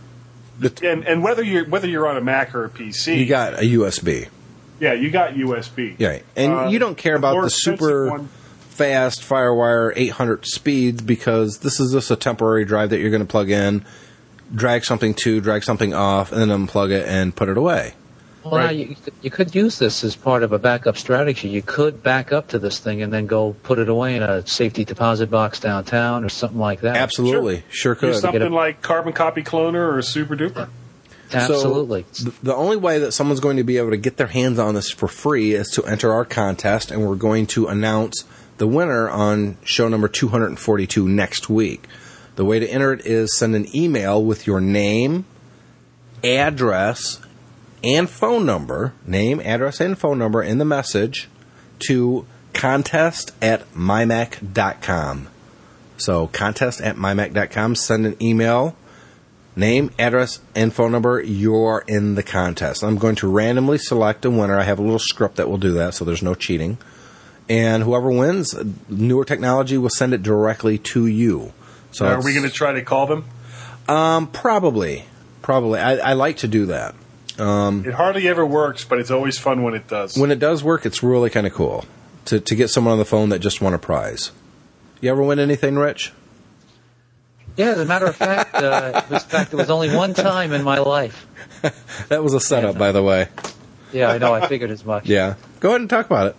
[0.60, 3.54] The- and and whether you're whether you're on a Mac or a PC, you got
[3.54, 4.28] a USB.
[4.80, 5.96] yeah, you got USB.
[5.98, 8.30] Yeah, and Uh, you don't care the about the super one-
[8.74, 13.28] fast FireWire 800 speeds because this is just a temporary drive that you're going to
[13.28, 13.86] plug in,
[14.54, 17.94] drag something to, drag something off, and then unplug it and put it away.
[18.44, 18.76] Well, now Right.
[18.76, 21.48] you, you could- you could use this as part of a backup strategy.
[21.48, 24.46] You could back up to this thing and then go put it away in a
[24.46, 26.98] safety deposit box downtown or something like that.
[26.98, 28.16] Absolutely, sure, Use could.
[28.16, 30.68] something a- like Carbon Copy Cloner or Super Duper.
[31.32, 32.06] Absolutely.
[32.12, 34.60] So th- the only way that someone's going to be able to get their hands
[34.60, 38.24] on this for free is to enter our contest, and we're going to announce
[38.58, 41.88] the winner on show number 242 next week.
[42.36, 45.26] The way to enter it is send an email with your name,
[46.24, 47.20] address,
[47.84, 51.30] and phone number, name, address, and phone number in the message
[51.88, 55.28] to contest at mymac.com.
[55.98, 58.76] So contest at mymac.com, send an email
[59.56, 62.84] name, address, and phone number, you're in the contest.
[62.84, 64.58] I'm going to randomly select a winner.
[64.58, 66.78] I have a little script that will do that, so there's no cheating.
[67.50, 68.56] And whoever wins,
[68.88, 71.54] newer technology will send it directly to you.
[71.92, 73.26] So Are we going to try to call them?
[73.88, 75.06] Um, probably,
[75.42, 75.80] probably.
[75.80, 76.96] I, I like to do that.
[77.38, 80.18] It hardly ever works, but it's always fun when it does.
[80.18, 81.86] When it does work, it's really kind of cool
[82.26, 84.32] to to get someone on the phone that just won a prize.
[85.02, 86.14] You ever win anything, Rich?
[87.58, 90.64] Yeah, as a matter of fact, uh, in fact, it was only one time in
[90.64, 91.28] my life.
[92.10, 93.30] That was a setup, by the way.
[93.94, 94.34] Yeah, I know.
[94.34, 95.06] I figured as much.
[95.06, 95.36] Yeah.
[95.62, 96.36] Go ahead and talk about it.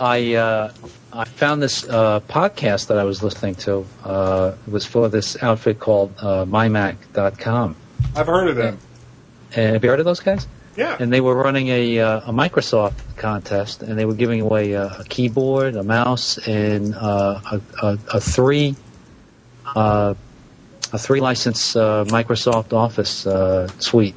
[0.00, 0.72] I uh,
[1.12, 3.86] I found this uh, podcast that I was listening to.
[4.04, 7.76] Uh, it was for this outfit called uh, MyMac.com.
[8.14, 8.78] I've heard of them.
[9.56, 10.46] And have you heard of those guys?
[10.76, 10.96] Yeah.
[11.00, 14.86] And they were running a, uh, a Microsoft contest, and they were giving away a,
[14.86, 18.76] a keyboard, a mouse, and uh, a, a, a three
[19.74, 20.14] uh,
[20.92, 24.14] a three license uh, Microsoft Office uh, suite.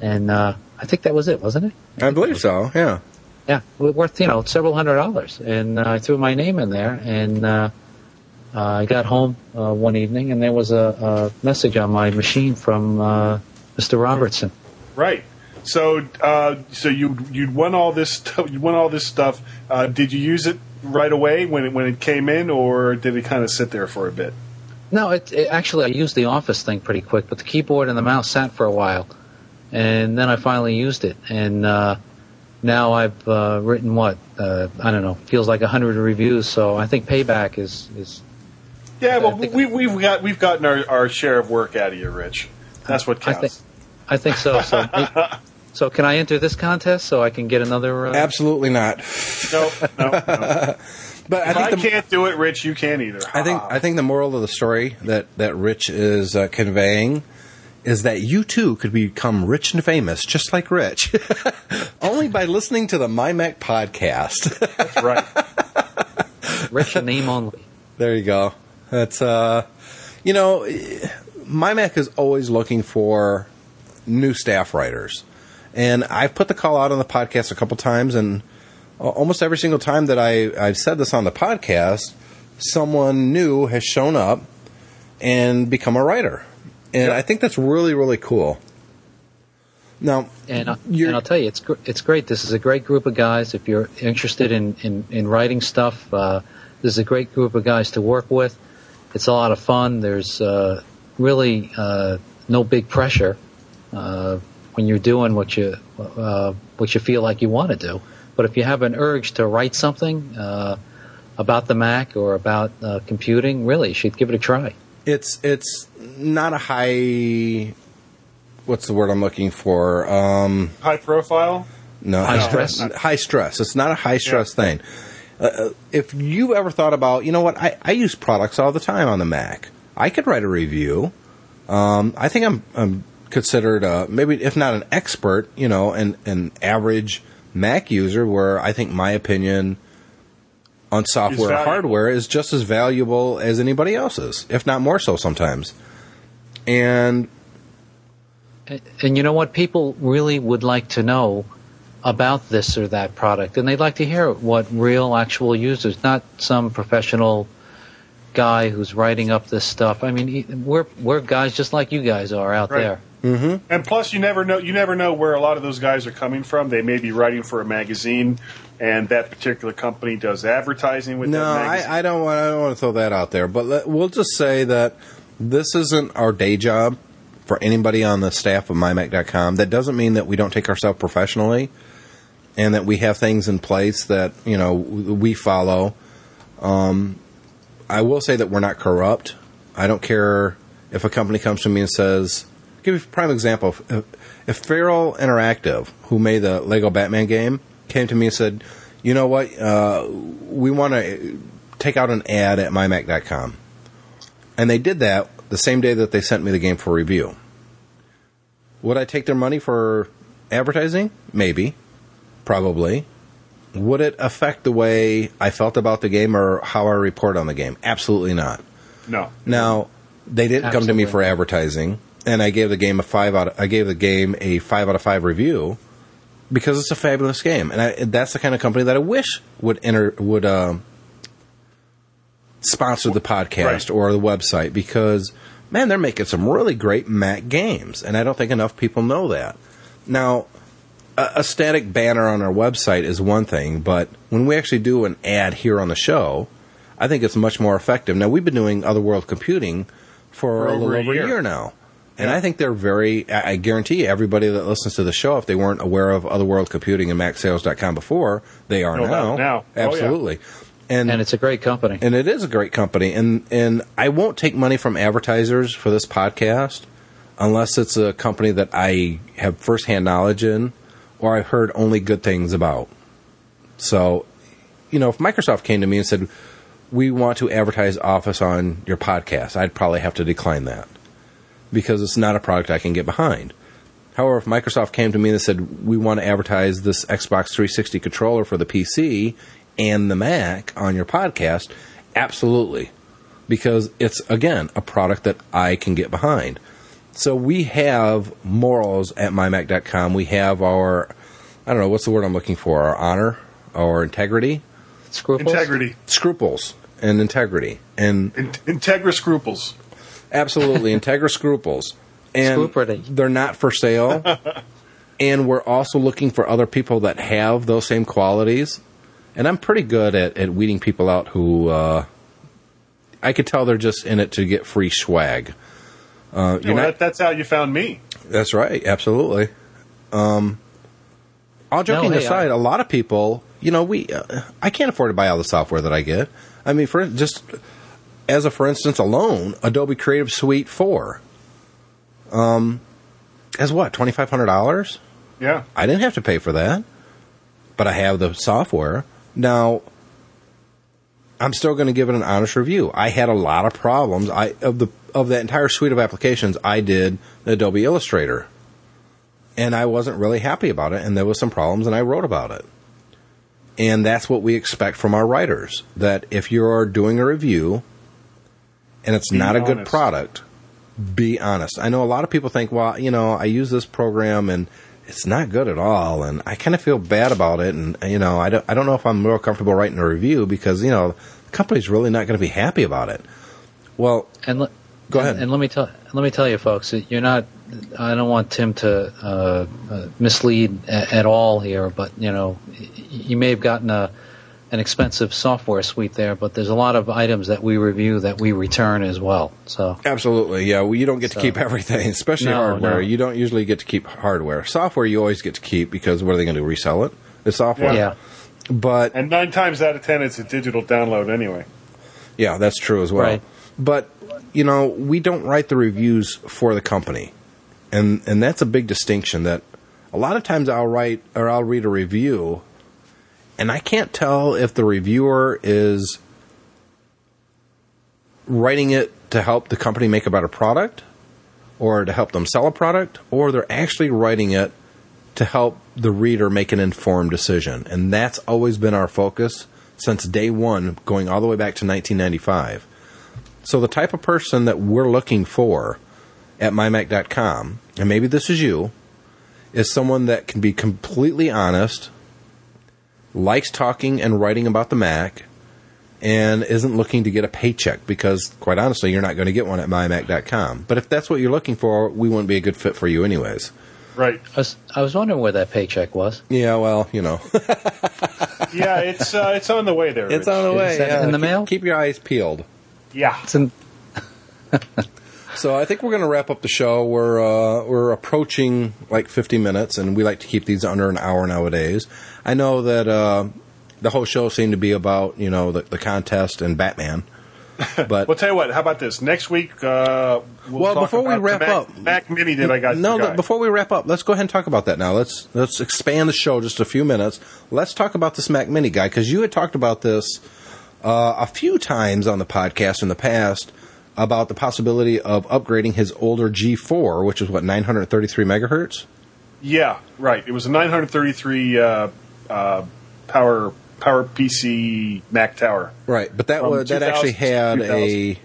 [0.00, 2.02] And uh, I think that was it, wasn't it?
[2.02, 2.70] I believe so.
[2.74, 3.00] Yeah.
[3.48, 7.00] Yeah, worth you know several hundred dollars, and uh, I threw my name in there,
[7.02, 7.70] and uh,
[8.54, 12.10] uh, I got home uh, one evening, and there was a, a message on my
[12.10, 13.38] machine from uh,
[13.76, 14.00] Mr.
[14.00, 14.52] Robertson.
[14.94, 15.24] Right.
[15.64, 18.50] So, uh, so you you won all this stuff.
[18.50, 19.40] You won all this stuff.
[19.70, 23.16] Uh, did you use it right away when it when it came in, or did
[23.16, 24.34] it kind of sit there for a bit?
[24.90, 27.96] No, it, it actually I used the Office thing pretty quick, but the keyboard and
[27.96, 29.06] the mouse sat for a while,
[29.70, 31.96] and then I finally used it, and uh,
[32.62, 36.46] now I've uh, written what uh, I don't know, feels like a hundred reviews.
[36.48, 38.22] So I think payback is is
[39.00, 41.92] Yeah, well, I think- we, we've got we've gotten our, our share of work out
[41.92, 42.48] of you, Rich.
[42.86, 43.58] That's what I counts.
[43.58, 43.68] think
[44.08, 44.60] I think so.
[44.62, 44.84] So
[45.72, 48.06] so can I enter this contest so I can get another?
[48.08, 48.98] Uh, Absolutely not.
[49.52, 50.74] no, no, no.
[51.28, 53.20] But I If I, think the, can't do it, Rich, you can't either.
[53.32, 57.22] I think I think the moral of the story that that Rich is uh, conveying
[57.84, 61.14] is that you too could become rich and famous just like Rich,
[62.02, 64.58] only by listening to the My Mac podcast.
[64.76, 65.24] That's right.
[66.72, 67.64] Rich name only.
[67.98, 68.54] there you go.
[68.90, 69.66] That's uh,
[70.24, 70.66] you know,
[71.46, 73.46] My Mac is always looking for
[74.06, 75.24] new staff writers,
[75.74, 78.42] and I've put the call out on the podcast a couple times, and
[78.98, 82.12] almost every single time that I I've said this on the podcast,
[82.58, 84.40] someone new has shown up
[85.20, 86.44] and become a writer,
[86.94, 87.12] and Yep.
[87.12, 88.58] I think that's really really cool.
[90.00, 92.26] Now, And, I, and I'll tell you, it's gr- it's great.
[92.26, 93.54] This is a great group of guys.
[93.54, 96.40] If you're interested in in, in writing stuff, uh,
[96.82, 98.58] this is a great group of guys to work with.
[99.14, 100.00] It's a lot of fun.
[100.00, 100.82] There's uh,
[101.18, 102.18] really uh,
[102.48, 103.36] no big pressure
[103.92, 104.38] uh,
[104.74, 108.00] when you're doing what you uh, what you feel like you want to do.
[108.34, 110.78] But if you have an urge to write something uh,
[111.38, 114.74] about the Mac or about uh, computing, really, you should give it a try.
[115.06, 115.86] it's it's
[116.16, 117.74] not a high.
[118.66, 120.08] What's the word I'm looking for?
[120.08, 121.66] Um, High profile.
[122.00, 122.80] No, High no, stress?
[122.94, 123.60] High stress.
[123.60, 124.80] It's not a high stress thing.
[125.40, 128.70] Uh, Uh, if you ever thought about, you know what, I, I use products all
[128.70, 129.70] the time on the Mac.
[129.96, 131.10] I could write a review.
[131.68, 136.16] Um, I think I'm, I'm considered uh, maybe if not an expert, you know, an
[136.26, 137.22] an average
[137.54, 138.24] Mac user.
[138.26, 139.78] Where I think my opinion
[140.92, 141.72] on software and valuable.
[141.72, 145.72] hardware is just as valuable as anybody else's, if not more so sometimes.
[146.66, 147.28] And
[148.66, 149.52] And, and you know what?
[149.52, 151.44] People really would like to know
[152.04, 156.22] about this or that product, and they'd like to hear what real, actual users, not
[156.38, 157.46] some professional
[158.34, 160.02] guy who's writing up this stuff.
[160.02, 162.80] I mean, he- we're we're guys just like you guys are out Right.
[162.80, 163.00] there.
[163.22, 163.56] Mm-hmm.
[163.70, 164.58] And plus, you never know.
[164.58, 166.70] You never know where a lot of those guys are coming from.
[166.70, 168.38] They may be writing for a magazine,
[168.80, 171.90] and that particular company does advertising with No, that magazine.
[171.92, 172.38] I, I don't want.
[172.40, 173.46] I don't want to throw that out there.
[173.46, 174.96] But let, we'll just say that
[175.38, 176.96] this isn't our day job
[177.44, 179.56] for anybody on the staff of mymac.com.
[179.56, 181.70] That doesn't mean that we don't take ourselves professionally,
[182.56, 185.94] and that we have things in place that you know we follow.
[186.60, 187.18] Um,
[187.88, 189.34] I will say that we're not corrupt.
[189.76, 190.56] I don't care
[190.90, 192.46] if a company comes to me and says,
[192.82, 194.04] "Give you a prime example." If,
[194.46, 198.64] if Feral Interactive, who made the Lego Batman game, came to me and said,
[199.02, 199.58] "You know what?
[199.58, 200.06] Uh,
[200.48, 201.40] we want to
[201.78, 203.56] take out an ad at mymac.com,"
[204.56, 207.36] and they did that the same day that they sent me the game for review.
[208.82, 210.08] Would I take their money for
[210.50, 211.10] advertising?
[211.32, 211.74] Maybe,
[212.44, 213.04] probably.
[213.74, 217.46] Would it affect the way I felt about the game or how I report on
[217.46, 217.78] the game?
[217.82, 218.62] Absolutely not.
[219.08, 219.30] no.
[219.46, 219.88] Now,
[220.26, 223.48] they didn't come to me for advertising, and I gave the game a five out.
[223.48, 225.78] Of, I gave the game a five out of five review
[226.52, 229.40] because it's a fabulous game, and I, that's the kind of company that I wish
[229.60, 230.82] would enter would um
[232.62, 233.90] sponsor the podcast Right.
[233.90, 235.32] or the website because
[235.70, 239.28] man, they're making some really great Mac games, and I don't think enough people know
[239.28, 239.56] that.
[240.06, 240.46] Now,
[241.16, 245.04] a, a static banner on our website is one thing, but when we actually do
[245.06, 246.46] an ad here on the show,
[246.98, 248.16] I think it's much more effective.
[248.16, 249.86] Now, we've been doing Otherworld Computing
[250.30, 251.26] for, For a over little a over a year.
[251.26, 251.72] year now.
[252.18, 255.54] And I think they're very, I guarantee everybody that listens to the show, if they
[255.54, 259.36] weren't aware of Otherworld Computing and MacSales.com before, they are Know now.
[259.36, 259.64] now.
[259.76, 260.36] Oh, yeah.
[260.92, 261.98] And, And it's a great company.
[262.02, 265.90] and it is a great company and and I won't take money from advertisers for
[265.90, 266.82] this podcast
[267.38, 270.72] unless it's a company that I have firsthand knowledge in
[271.18, 272.88] or I've heard only good things about.
[273.78, 274.26] So,
[274.90, 276.28] you know, if Microsoft came to me and said,
[276.90, 280.88] "We want to advertise Office on your podcast," I'd probably have to decline that
[281.72, 283.54] because it's not a product I can get behind.
[284.14, 287.98] However, if Microsoft came to me and said, "We want to advertise this Xbox 360
[287.98, 289.34] controller for the PC
[289.78, 291.70] and the Mac on your podcast,"
[292.16, 292.90] absolutely,
[293.48, 296.58] because it's again a product that I can get behind.
[297.12, 300.14] So we have morals at mymac.com.
[300.14, 301.14] We have our,
[301.66, 302.82] I don't know, what's the word I'm looking for?
[302.82, 303.38] Our honor,
[303.74, 304.62] our integrity,
[305.10, 305.52] Scruples?
[305.52, 308.48] Integrity, scruples, and integrity, and In-
[308.78, 309.74] Integra scruples.
[310.32, 311.94] absolutely integra scruples.
[312.34, 313.04] And Scruprity.
[313.06, 314.24] they're not for sale.
[315.20, 318.80] and we're also looking for other people that have those same qualities.
[319.34, 322.04] And I'm pretty good at, at weeding people out who uh,
[323.22, 325.54] I could tell they're just in it to get free swag.
[326.34, 328.00] Uh, You you're know, not, that, that's how you found me.
[328.28, 329.48] That's right, absolutely.
[330.12, 330.58] Um,
[331.70, 334.70] all joking No, hey, aside, I- a lot of people, you know, we uh, I
[334.70, 336.28] can't afford to buy all the software that I get.
[336.66, 337.42] I mean, for just
[338.28, 341.20] as a for instance alone, Adobe Creative Suite four,
[342.30, 342.80] um,
[343.58, 344.98] as what twenty five hundred dollars.
[345.40, 345.64] Yeah.
[345.74, 346.84] I didn't have to pay for that,
[347.76, 349.04] but I have the software
[349.34, 349.82] now.
[351.40, 352.92] I'm still going to give it an honest review.
[352.94, 354.30] I had a lot of problems.
[354.30, 358.46] I of the of that entire suite of applications, I did Adobe Illustrator,
[359.56, 361.02] and I wasn't really happy about it.
[361.02, 362.64] And there was some problems, and I wrote about it.
[363.78, 365.82] And that's what we expect from our writers.
[365.96, 367.82] That if you're doing a review,
[369.04, 370.42] and it's Be not a good product,
[371.14, 371.78] be honest.
[371.78, 374.66] I know a lot of people think, well, you know, I use this program and
[375.12, 378.18] it's not good at all, and I kind of feel bad about it, and you
[378.18, 380.90] know, I don't, I don't know if I'm real comfortable writing a review because you
[380.90, 381.14] know,
[381.46, 383.20] the company's really not going to be happy about it.
[383.98, 384.70] Well, And le-
[385.10, 385.42] Go and- ahead.
[385.42, 387.44] And let me tell let me tell you, folks, you're not.
[387.98, 392.58] I don't want Tim to uh, uh, mislead a- at all here, but you know,
[392.68, 394.10] y- you may have gotten a
[394.72, 398.40] an expensive software suite there, but there's a lot of items that we review that
[398.40, 399.52] we return as well.
[399.66, 400.80] So absolutely, yeah.
[400.80, 402.94] Well, you don't get to keep everything, especially No, hardware.
[402.94, 402.98] no.
[402.98, 404.64] You don't usually get to keep hardware.
[404.64, 406.66] Software, you always get to keep because what are they going to do?
[406.66, 407.12] Resell it?
[407.44, 408.14] The software, yeah,
[408.70, 411.64] But And nine times out of ten, it's a digital download anyway.
[412.38, 413.24] Yeah, that's true as well.
[413.24, 413.42] Right.
[413.78, 414.08] But
[414.54, 417.32] you know, we don't write the reviews for the company,
[417.90, 419.42] and and that's a big distinction.
[419.42, 419.62] That
[420.12, 422.62] a lot of times I'll write or I'll read a review,
[423.58, 426.18] and I can't tell if the reviewer is
[428.46, 431.02] writing it to help the company make a better product,
[431.78, 434.72] or to help them sell a product, or they're actually writing it
[435.34, 437.86] to help the reader make an informed decision.
[437.90, 441.86] And that's always been our focus since day one, going all the way back to
[441.86, 442.86] 1995.
[443.64, 445.98] So the type of person that we're looking for
[446.60, 448.90] at mymac.com, and maybe this is you,
[449.72, 452.10] is someone that can be completely honest,
[453.34, 455.44] likes talking and writing about the Mac,
[456.20, 459.66] and isn't looking to get a paycheck because, quite honestly, you're not going to get
[459.66, 460.84] one at mymac.com.
[460.86, 463.24] But if that's what you're looking for, we wouldn't be a good fit for you,
[463.24, 463.72] anyways.
[464.14, 464.40] Right.
[464.54, 466.42] I was I was wondering where that paycheck was.
[466.50, 467.40] Yeah, well, you know,
[468.74, 470.26] Yeah, it's uh, it's on the way there.
[470.30, 470.54] it's Rich.
[470.54, 470.92] on the way.
[470.92, 471.24] Is that yeah.
[471.24, 471.66] in the Keep- mail?
[471.66, 472.62] Keep your eyes peeled.
[473.14, 473.38] Yeah.
[473.42, 473.70] It's in,
[475.54, 477.04] So I think we're going to wrap up the show.
[477.04, 481.18] We're uh, we're approaching like 50 minutes, and we like to keep these under an
[481.18, 482.06] hour nowadays.
[482.44, 483.48] I know that uh,
[484.00, 487.24] the whole show seemed to be about you know the, the contest and Batman,
[488.08, 488.72] but Well, tell you what.
[488.72, 489.20] How about this?
[489.20, 490.40] Next week, uh,
[490.70, 492.96] we'll Well, talk before we wrap Mac, up- Mac Mini that I got.
[492.96, 495.12] no, th- before we wrap up, let's go ahead and talk about that now.
[495.12, 497.38] Let's let's expand the show just a few minutes.
[497.70, 500.40] Let's talk about this Mac Mini guy because you had talked about this
[501.04, 503.70] uh, a few times on the podcast in the past
[504.16, 509.06] about the possibility of upgrading his older G4, which is what 933 megahertz.
[509.60, 510.46] Yeah, right.
[510.46, 512.08] It was a 933 uh,
[512.50, 512.84] uh,
[513.28, 515.92] power power PC Mac Tower.
[516.06, 518.38] Right, but that was that actually had a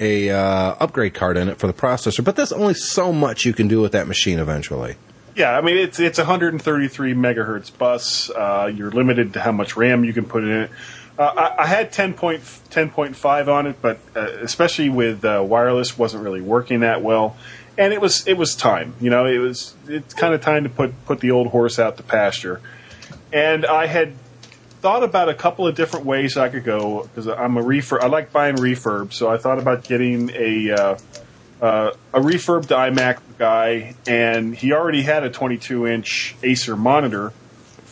[0.00, 2.24] a uh, upgrade card in it for the processor.
[2.24, 4.96] But there's only so much you can do with that machine eventually.
[5.36, 8.30] Yeah, I mean it's it's 133 megahertz bus.
[8.30, 10.70] Uh, you're limited to how much RAM you can put in it.
[11.18, 16.40] Uh, I, I had 10.10.5 on it, but uh, especially with uh, wireless, wasn't really
[16.40, 17.36] working that well.
[17.76, 20.68] And it was it was time, you know, it was it's kind of time to
[20.68, 22.60] put put the old horse out to pasture.
[23.32, 24.14] And I had
[24.80, 28.00] thought about a couple of different ways I could go because I'm a refurb.
[28.00, 30.98] I like buying refurb, so I thought about getting a uh,
[31.60, 37.32] uh, a refurbed iMac guy, and he already had a 22 inch Acer monitor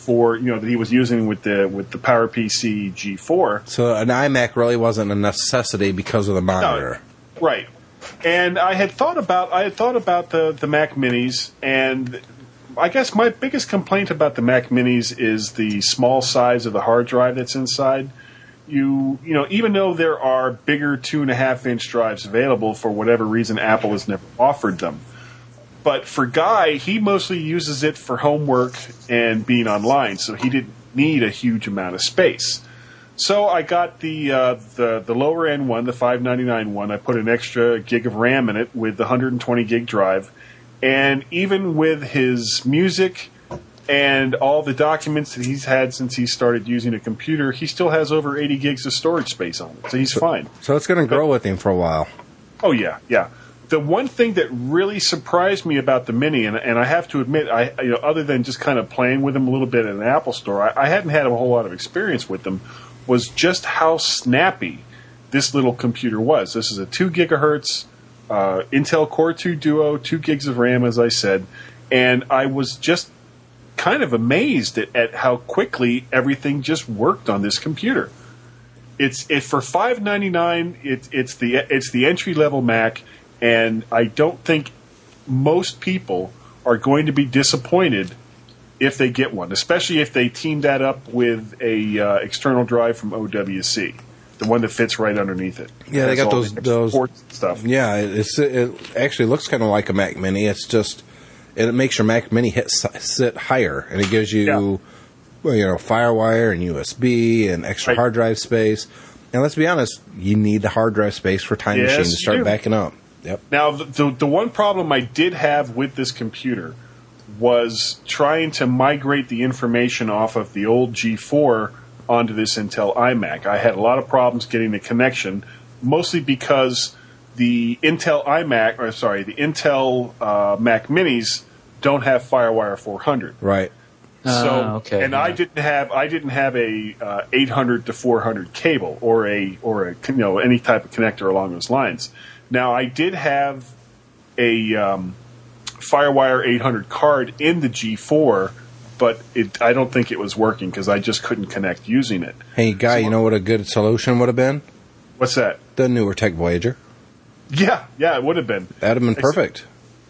[0.03, 3.67] for you know that he was using with the with the PowerPC G4.
[3.67, 7.01] So an iMac really wasn't a necessity because of the monitor.
[7.41, 7.67] Right.
[8.25, 12.19] And I had thought about I had thought about the the Mac Minis, and
[12.77, 16.81] I guess my biggest complaint about the Mac Minis is the small size of the
[16.81, 18.09] hard drive that's inside.
[18.67, 22.73] You you know even though there are bigger two and a half inch drives available
[22.73, 24.99] for whatever reason Apple has never offered them.
[25.83, 28.73] But for Guy, he mostly uses it for homework
[29.09, 32.61] and being online, so he didn't need a huge amount of space.
[33.15, 36.89] So I got the uh, the the lower end one, the 599 one.
[36.89, 40.31] I put an extra gig of RAM in it with the 120 gig drive,
[40.81, 43.29] and even with his music
[43.87, 47.89] and all the documents that he's had since he started using a computer, he still
[47.89, 49.91] has over 80 gigs of storage space on it.
[49.91, 50.49] So he's fine.
[50.61, 52.07] So it's going to grow with him for a while.
[52.63, 53.29] Oh yeah, yeah.
[53.73, 57.21] The one thing that really surprised me about the Mini, and, and I have to
[57.21, 59.87] admit, I you know, other than just kind of playing with them a little bit
[59.87, 62.61] in an Apple Store, I, I hadn't had a whole lot of experience with them.
[63.07, 64.83] Was just how snappy
[65.31, 66.53] this little computer was.
[66.53, 67.85] This is a two gigahertz
[68.29, 71.47] uh, Intel Core 2 Duo, two gigs of RAM, as I said,
[71.91, 73.09] and I was just
[73.75, 78.11] kind of amazed at, at how quickly everything just worked on this computer.
[78.99, 80.77] It's it for five ninety nine.
[80.83, 83.01] It, it's the it's the entry level Mac,
[83.43, 84.71] and I don't think
[85.27, 86.31] most people
[86.65, 88.15] are going to be disappointed
[88.79, 92.97] if they get one, especially if they team that up with a uh, external drive
[92.97, 93.95] from OWC,
[94.39, 95.71] the one that fits right underneath it.
[95.91, 96.95] Yeah, they got those- those-
[97.29, 97.63] stuff.
[97.63, 100.45] Yeah, it's it actually looks kind of like a Mac Mini.
[100.47, 101.03] It's just
[101.55, 104.77] it makes your Mac Mini hit sit higher, and it gives you Yeah.
[105.43, 107.97] well, you know FireWire and USB and extra Right.
[107.97, 108.87] hard drive space.
[109.33, 112.17] And let's be honest, you need the hard drive space for Time Yes, Machine to
[112.17, 112.93] start backing up.
[113.23, 113.41] Yep.
[113.51, 116.75] Now, the, the, the one problem I did have with this computer
[117.39, 121.71] was trying to migrate the information off of the old G4
[122.07, 123.45] onto this Intel iMac.
[123.45, 125.45] I had a lot of problems getting the connection,
[125.81, 126.95] mostly because
[127.35, 131.43] the Intel iMac, or sorry, the Intel uh, Mac Minis
[131.81, 133.35] don't have FireWire 400.
[133.41, 133.71] Right.
[134.23, 135.21] So, Ah, okay, and yeah.
[135.21, 139.89] I didn't have I didn't have a uh, 800 to 400 cable or a or
[139.89, 142.09] a you know any type of connector along those lines.
[142.49, 143.71] Now I did have
[144.37, 145.15] a um,
[145.65, 148.51] FireWire 800 card in the G4,
[148.97, 152.35] but it I don't think it was working because I just couldn't connect using it.
[152.55, 154.61] Hey, guy, you know what a good solution would have been?
[155.17, 155.59] What's that?
[155.75, 156.77] The newer Tech Voyager.
[157.49, 158.67] Yeah, yeah, it would have been.
[158.79, 159.65] That'd have been Except- perfect.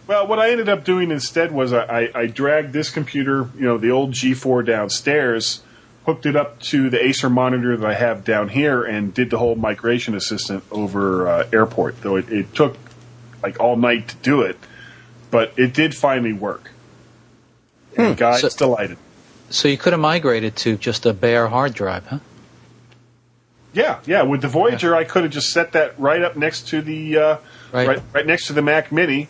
[0.06, 3.62] Well, what I ended up doing instead was I, I, I dragged this computer, you
[3.64, 5.62] know, the old G4 downstairs,
[6.06, 9.38] hooked it up to the Acer monitor that I have down here, and did the
[9.38, 12.00] whole migration assistant over uh, airport.
[12.02, 12.76] Though it, it took
[13.42, 14.58] like all night to do it,
[15.30, 16.70] but it did finally work.
[17.96, 18.98] And guys So- delighted.
[19.50, 22.18] So you could have migrated to just a bare hard drive, huh?
[23.72, 24.22] Yeah, yeah.
[24.22, 27.36] With the Voyager, I could have just set that right up next to the uh,
[27.72, 27.88] Right.
[27.88, 28.00] right.
[28.12, 29.28] right next to the Mac Mini.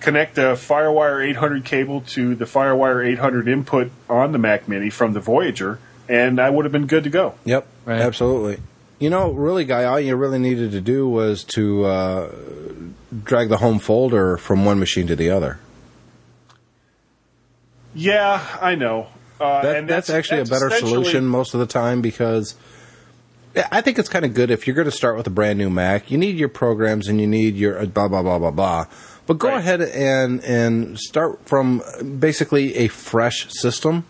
[0.00, 5.12] Connect a FireWire 800 cable to the FireWire 800 input on the Mac Mini from
[5.12, 5.78] the Voyager,
[6.12, 7.34] and I would have been good to go.
[7.46, 8.00] Yep, Right.
[8.00, 8.58] absolutely.
[8.98, 12.30] You know, really, guy, all you really needed to do was to uh,
[13.24, 15.58] drag the home folder from one machine to the other.
[17.94, 19.08] Yeah, I know.
[19.40, 22.54] Uh, That, and that's, actually that's a better essentially- solution most of the time because
[23.70, 25.68] I think it's kind of good if you're going to start with a brand new
[25.68, 26.10] Mac.
[26.10, 28.86] You need your programs and you need your uh, blah blah blah blah blah.
[29.26, 29.58] But go Right.
[29.58, 31.82] ahead and and start from
[32.18, 34.04] basically a fresh system,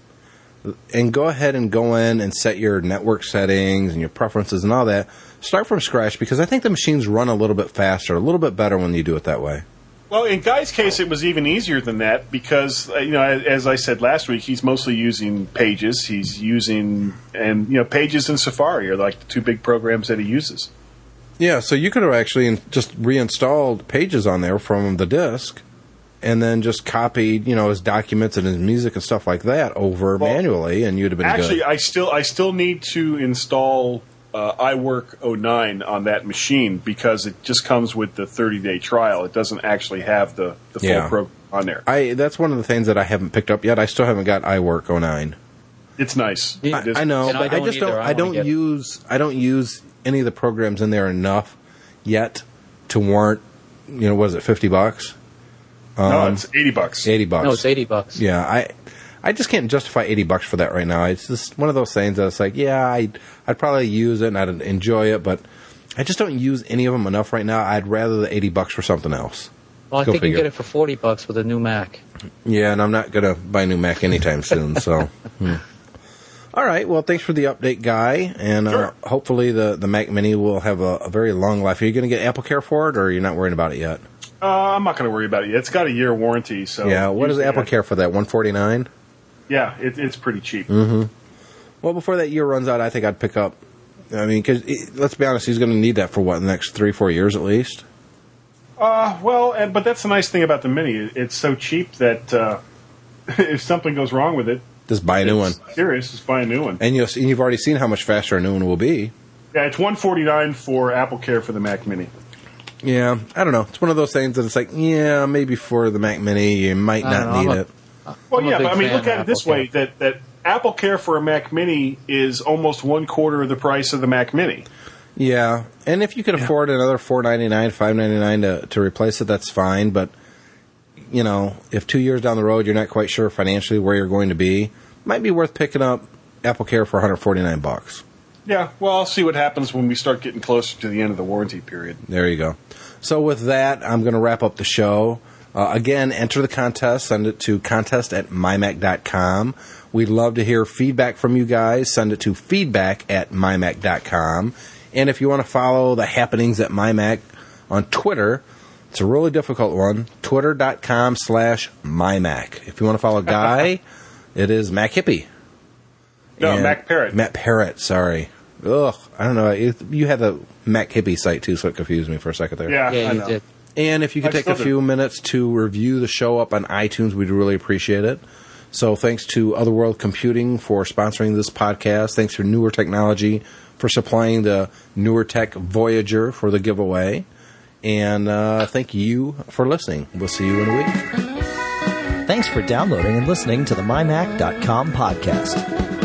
[0.92, 4.72] and go ahead and go in and set your network settings and your preferences and
[4.72, 5.08] all that.
[5.40, 8.38] Start from scratch because I think the machines run a little bit faster, a little
[8.38, 9.62] bit better when you do it that way.
[10.08, 13.44] Well, in Guy's case, it was even easier than that because, uh, you know, as,
[13.44, 16.04] as I said last week, he's mostly using Pages.
[16.04, 20.18] He's using, and, you know, Pages and Safari are like the two big programs that
[20.18, 20.70] he uses.
[21.38, 25.62] Yeah, so you could have actually just reinstalled pages on there from the disk,
[26.23, 29.73] and then just copied, you know, his documents and his music and stuff like that
[29.77, 31.64] over Well, manually, and you'd have been Actually, good.
[31.64, 34.03] I still I still need to install
[34.35, 39.25] uh, iWork 09 on that machine because it just comes with the 30 day trial.
[39.25, 41.09] It doesn't actually have the, the full Yeah.
[41.09, 41.83] program on there.
[41.87, 43.79] I that's one of the things that I haven't picked up yet.
[43.79, 45.37] I still haven't got iWork 09.
[45.99, 46.59] It's nice.
[46.62, 46.81] Yeah.
[46.81, 47.91] It is- I know, I but I, don't just don't.
[47.93, 49.05] I I, wanna don't get- use.
[49.11, 51.57] I don't use any of the programs in there enough
[52.05, 52.43] yet
[52.89, 53.41] to warrant.
[53.89, 55.14] You know, was it fifty bucks,
[55.99, 57.07] no, it's 80 bucks.
[57.07, 57.45] eighty bucks?
[57.45, 58.18] No, it's eighty bucks.
[58.20, 58.68] Yeah, I
[59.22, 61.05] I just can't justify eighty bucks for that right now.
[61.05, 63.11] It's just one of those things that it's like, yeah, I
[63.47, 65.40] I'd probably use it and I'd enjoy it, but
[65.97, 67.62] I just don't use any of them enough right now.
[67.64, 69.51] I'd rather the eighty bucks for something else.
[69.90, 70.36] Well, I Go think you figure.
[70.38, 72.01] can get it for forty bucks with a new Mac.
[72.47, 74.74] Yeah, and I'm not gonna buy a new Mac anytime soon.
[74.80, 75.03] So,
[75.38, 75.57] hmm.
[76.55, 76.88] all right.
[76.88, 80.80] Well, thanks for the update, guy, and uh, hopefully the the Mac Mini will have
[80.80, 81.80] a, a very long life.
[81.82, 83.72] Are you going to get Apple Care for it, or are you're not worrying about
[83.72, 84.01] it yet?
[84.43, 85.59] Uh, I'm not going to worry about it yet.
[85.59, 86.66] It's got a year warranty.
[86.66, 87.09] So yeah.
[87.09, 88.12] What does Apple Care for that?
[88.12, 88.88] One forty nine.
[89.49, 90.68] Yeah, it, it's pretty cheap.
[90.68, 93.55] Well, before that year runs out, I think I'd pick up.
[94.14, 96.70] I mean, because let's be honest, he's going to need that for what the next
[96.72, 97.84] three, four years at least.
[98.78, 100.93] Uh, well, and, but that's the nice thing about the Mini.
[101.14, 102.59] It's so cheap that uh,
[103.28, 106.11] if something goes wrong with it, Just buy a new one, serious.
[106.11, 106.78] Just buy a new one.
[106.80, 109.12] and you'll see, you've already seen how much faster a new one will be.
[109.55, 112.09] Yeah, it's 149 for Apple Care for the Mac Mini.
[112.83, 113.66] Yeah, I don't know.
[113.68, 116.74] It's one of those things that it's like, yeah, maybe for the Mac Mini, you
[116.74, 117.68] might not know, need a- it.
[118.28, 119.99] Well, I'm a yeah, but I mean, look of at it this Apple way: that
[120.01, 124.01] that Apple Care for a Mac Mini is almost one quarter of the price of
[124.01, 124.64] the Mac Mini.
[125.16, 128.80] Yeah, and if you could afford another four ninety nine, five ninety nine to to
[128.80, 129.91] replace it, that's fine.
[129.91, 130.09] But
[131.12, 134.09] you know, if two years down the road you're not quite sure financially where you're
[134.09, 134.70] going to be,
[135.05, 136.03] might be worth picking up
[136.43, 138.03] Apple Care for one hundred forty nine bucks.
[138.45, 141.16] Yeah, well, I'll see what happens when we start getting closer to the end of
[141.16, 141.97] the warranty period.
[142.09, 142.57] There you go.
[143.01, 145.20] So with that, I'm going to wrap up the show.
[145.55, 147.07] Uh, again, enter the contest.
[147.07, 149.55] Send it to contest at mymac.com.
[149.93, 151.93] We'd love to hear feedback from you guys.
[151.93, 154.55] Send it to feedback at mymac.com.
[154.95, 157.20] And if you want to follow the happenings at mymac
[157.70, 158.43] on Twitter,
[158.90, 160.07] it's a really difficult one.
[160.22, 162.66] Twitter.com slash mymac.
[162.66, 163.80] If you want to follow Guy,
[164.34, 165.26] it is Mac Hippie.
[166.41, 167.14] No, And- Mac Parrot.
[167.14, 168.28] Mac Parrot, sorry.
[168.64, 169.51] Ugh, I don't know.
[169.51, 172.59] You, you had the Mac Hippie site too, so it confused me for a second
[172.59, 172.70] there.
[172.70, 173.28] Yeah, Yeah, I you know.
[173.28, 173.43] did.
[173.76, 174.62] And if you could I take a still do.
[174.64, 178.20] few minutes to review the show up on iTunes, we'd really appreciate it.
[178.70, 182.14] So thanks to Otherworld Computing for sponsoring this podcast.
[182.14, 183.43] Thanks to Newer Technology
[183.78, 187.24] for supplying the Newer Tech Voyager for the giveaway.
[187.83, 190.07] And uh, thank you for listening.
[190.14, 192.26] We'll see you in a week.
[192.28, 196.01] Thanks for downloading and listening to the MyMac.com podcast.